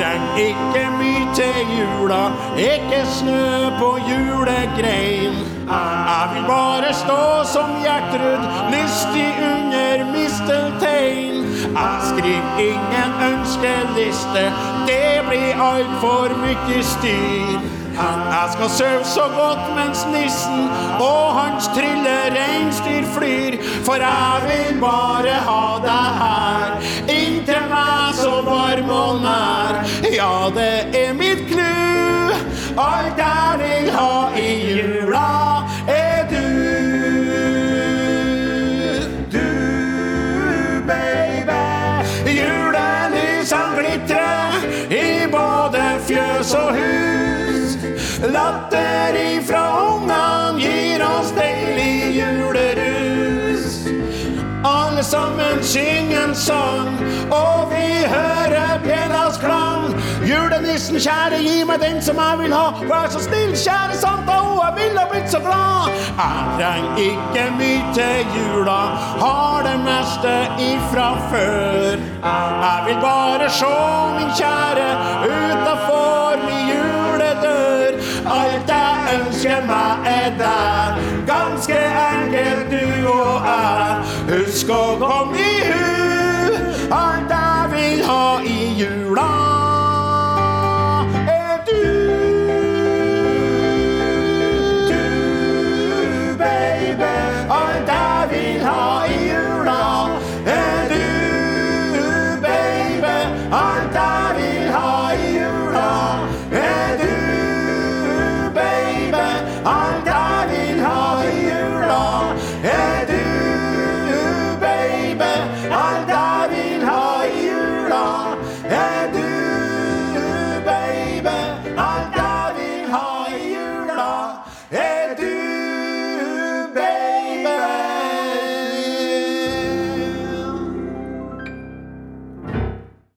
[0.00, 2.22] Jeg ikke mye til jula,
[2.56, 5.40] ikke snø på julegrein.
[5.70, 7.20] Jeg vil bare stå
[7.52, 11.49] som Gjertrud, lystig under misteltein.
[11.70, 14.44] Jeg skriver ingen ønskeliste,
[14.86, 17.60] det blir altfor mye styr.
[18.00, 23.58] Jeg skal sove så godt mens nissen og hans trille reinsdyr flyr.
[23.84, 26.76] For jeg vil bare ha deg her,
[27.16, 29.82] inntil meg så varm og nær.
[30.14, 32.34] Ja, det er mitt clou.
[32.80, 34.99] Alt jeg vil ha i jula,
[46.40, 47.76] fjøs og hus.
[48.32, 53.88] Latter ifra ungan gir oss deilig julerus.
[54.64, 56.88] Alle sammen synger en sang,
[57.30, 59.94] og vi hører bjellas klang.
[60.24, 62.66] Julenissen, kjære, gi meg den som jeg vil ha.
[62.88, 65.92] Vær så snill, kjære Santa, og jeg ville blitt så glad.
[66.20, 68.80] Jeg trenger ikke mye til jula,
[69.24, 70.34] har det meste
[70.70, 71.96] ifra før.
[72.20, 73.74] Jeg vil bare se
[74.18, 74.88] min kjære
[75.24, 75.89] utafor
[79.14, 83.96] ønsker meg er der, ganske enkelt du og jeg.
[84.30, 86.56] Husk å komme i hu,
[86.94, 89.49] alt jeg vil ha i jula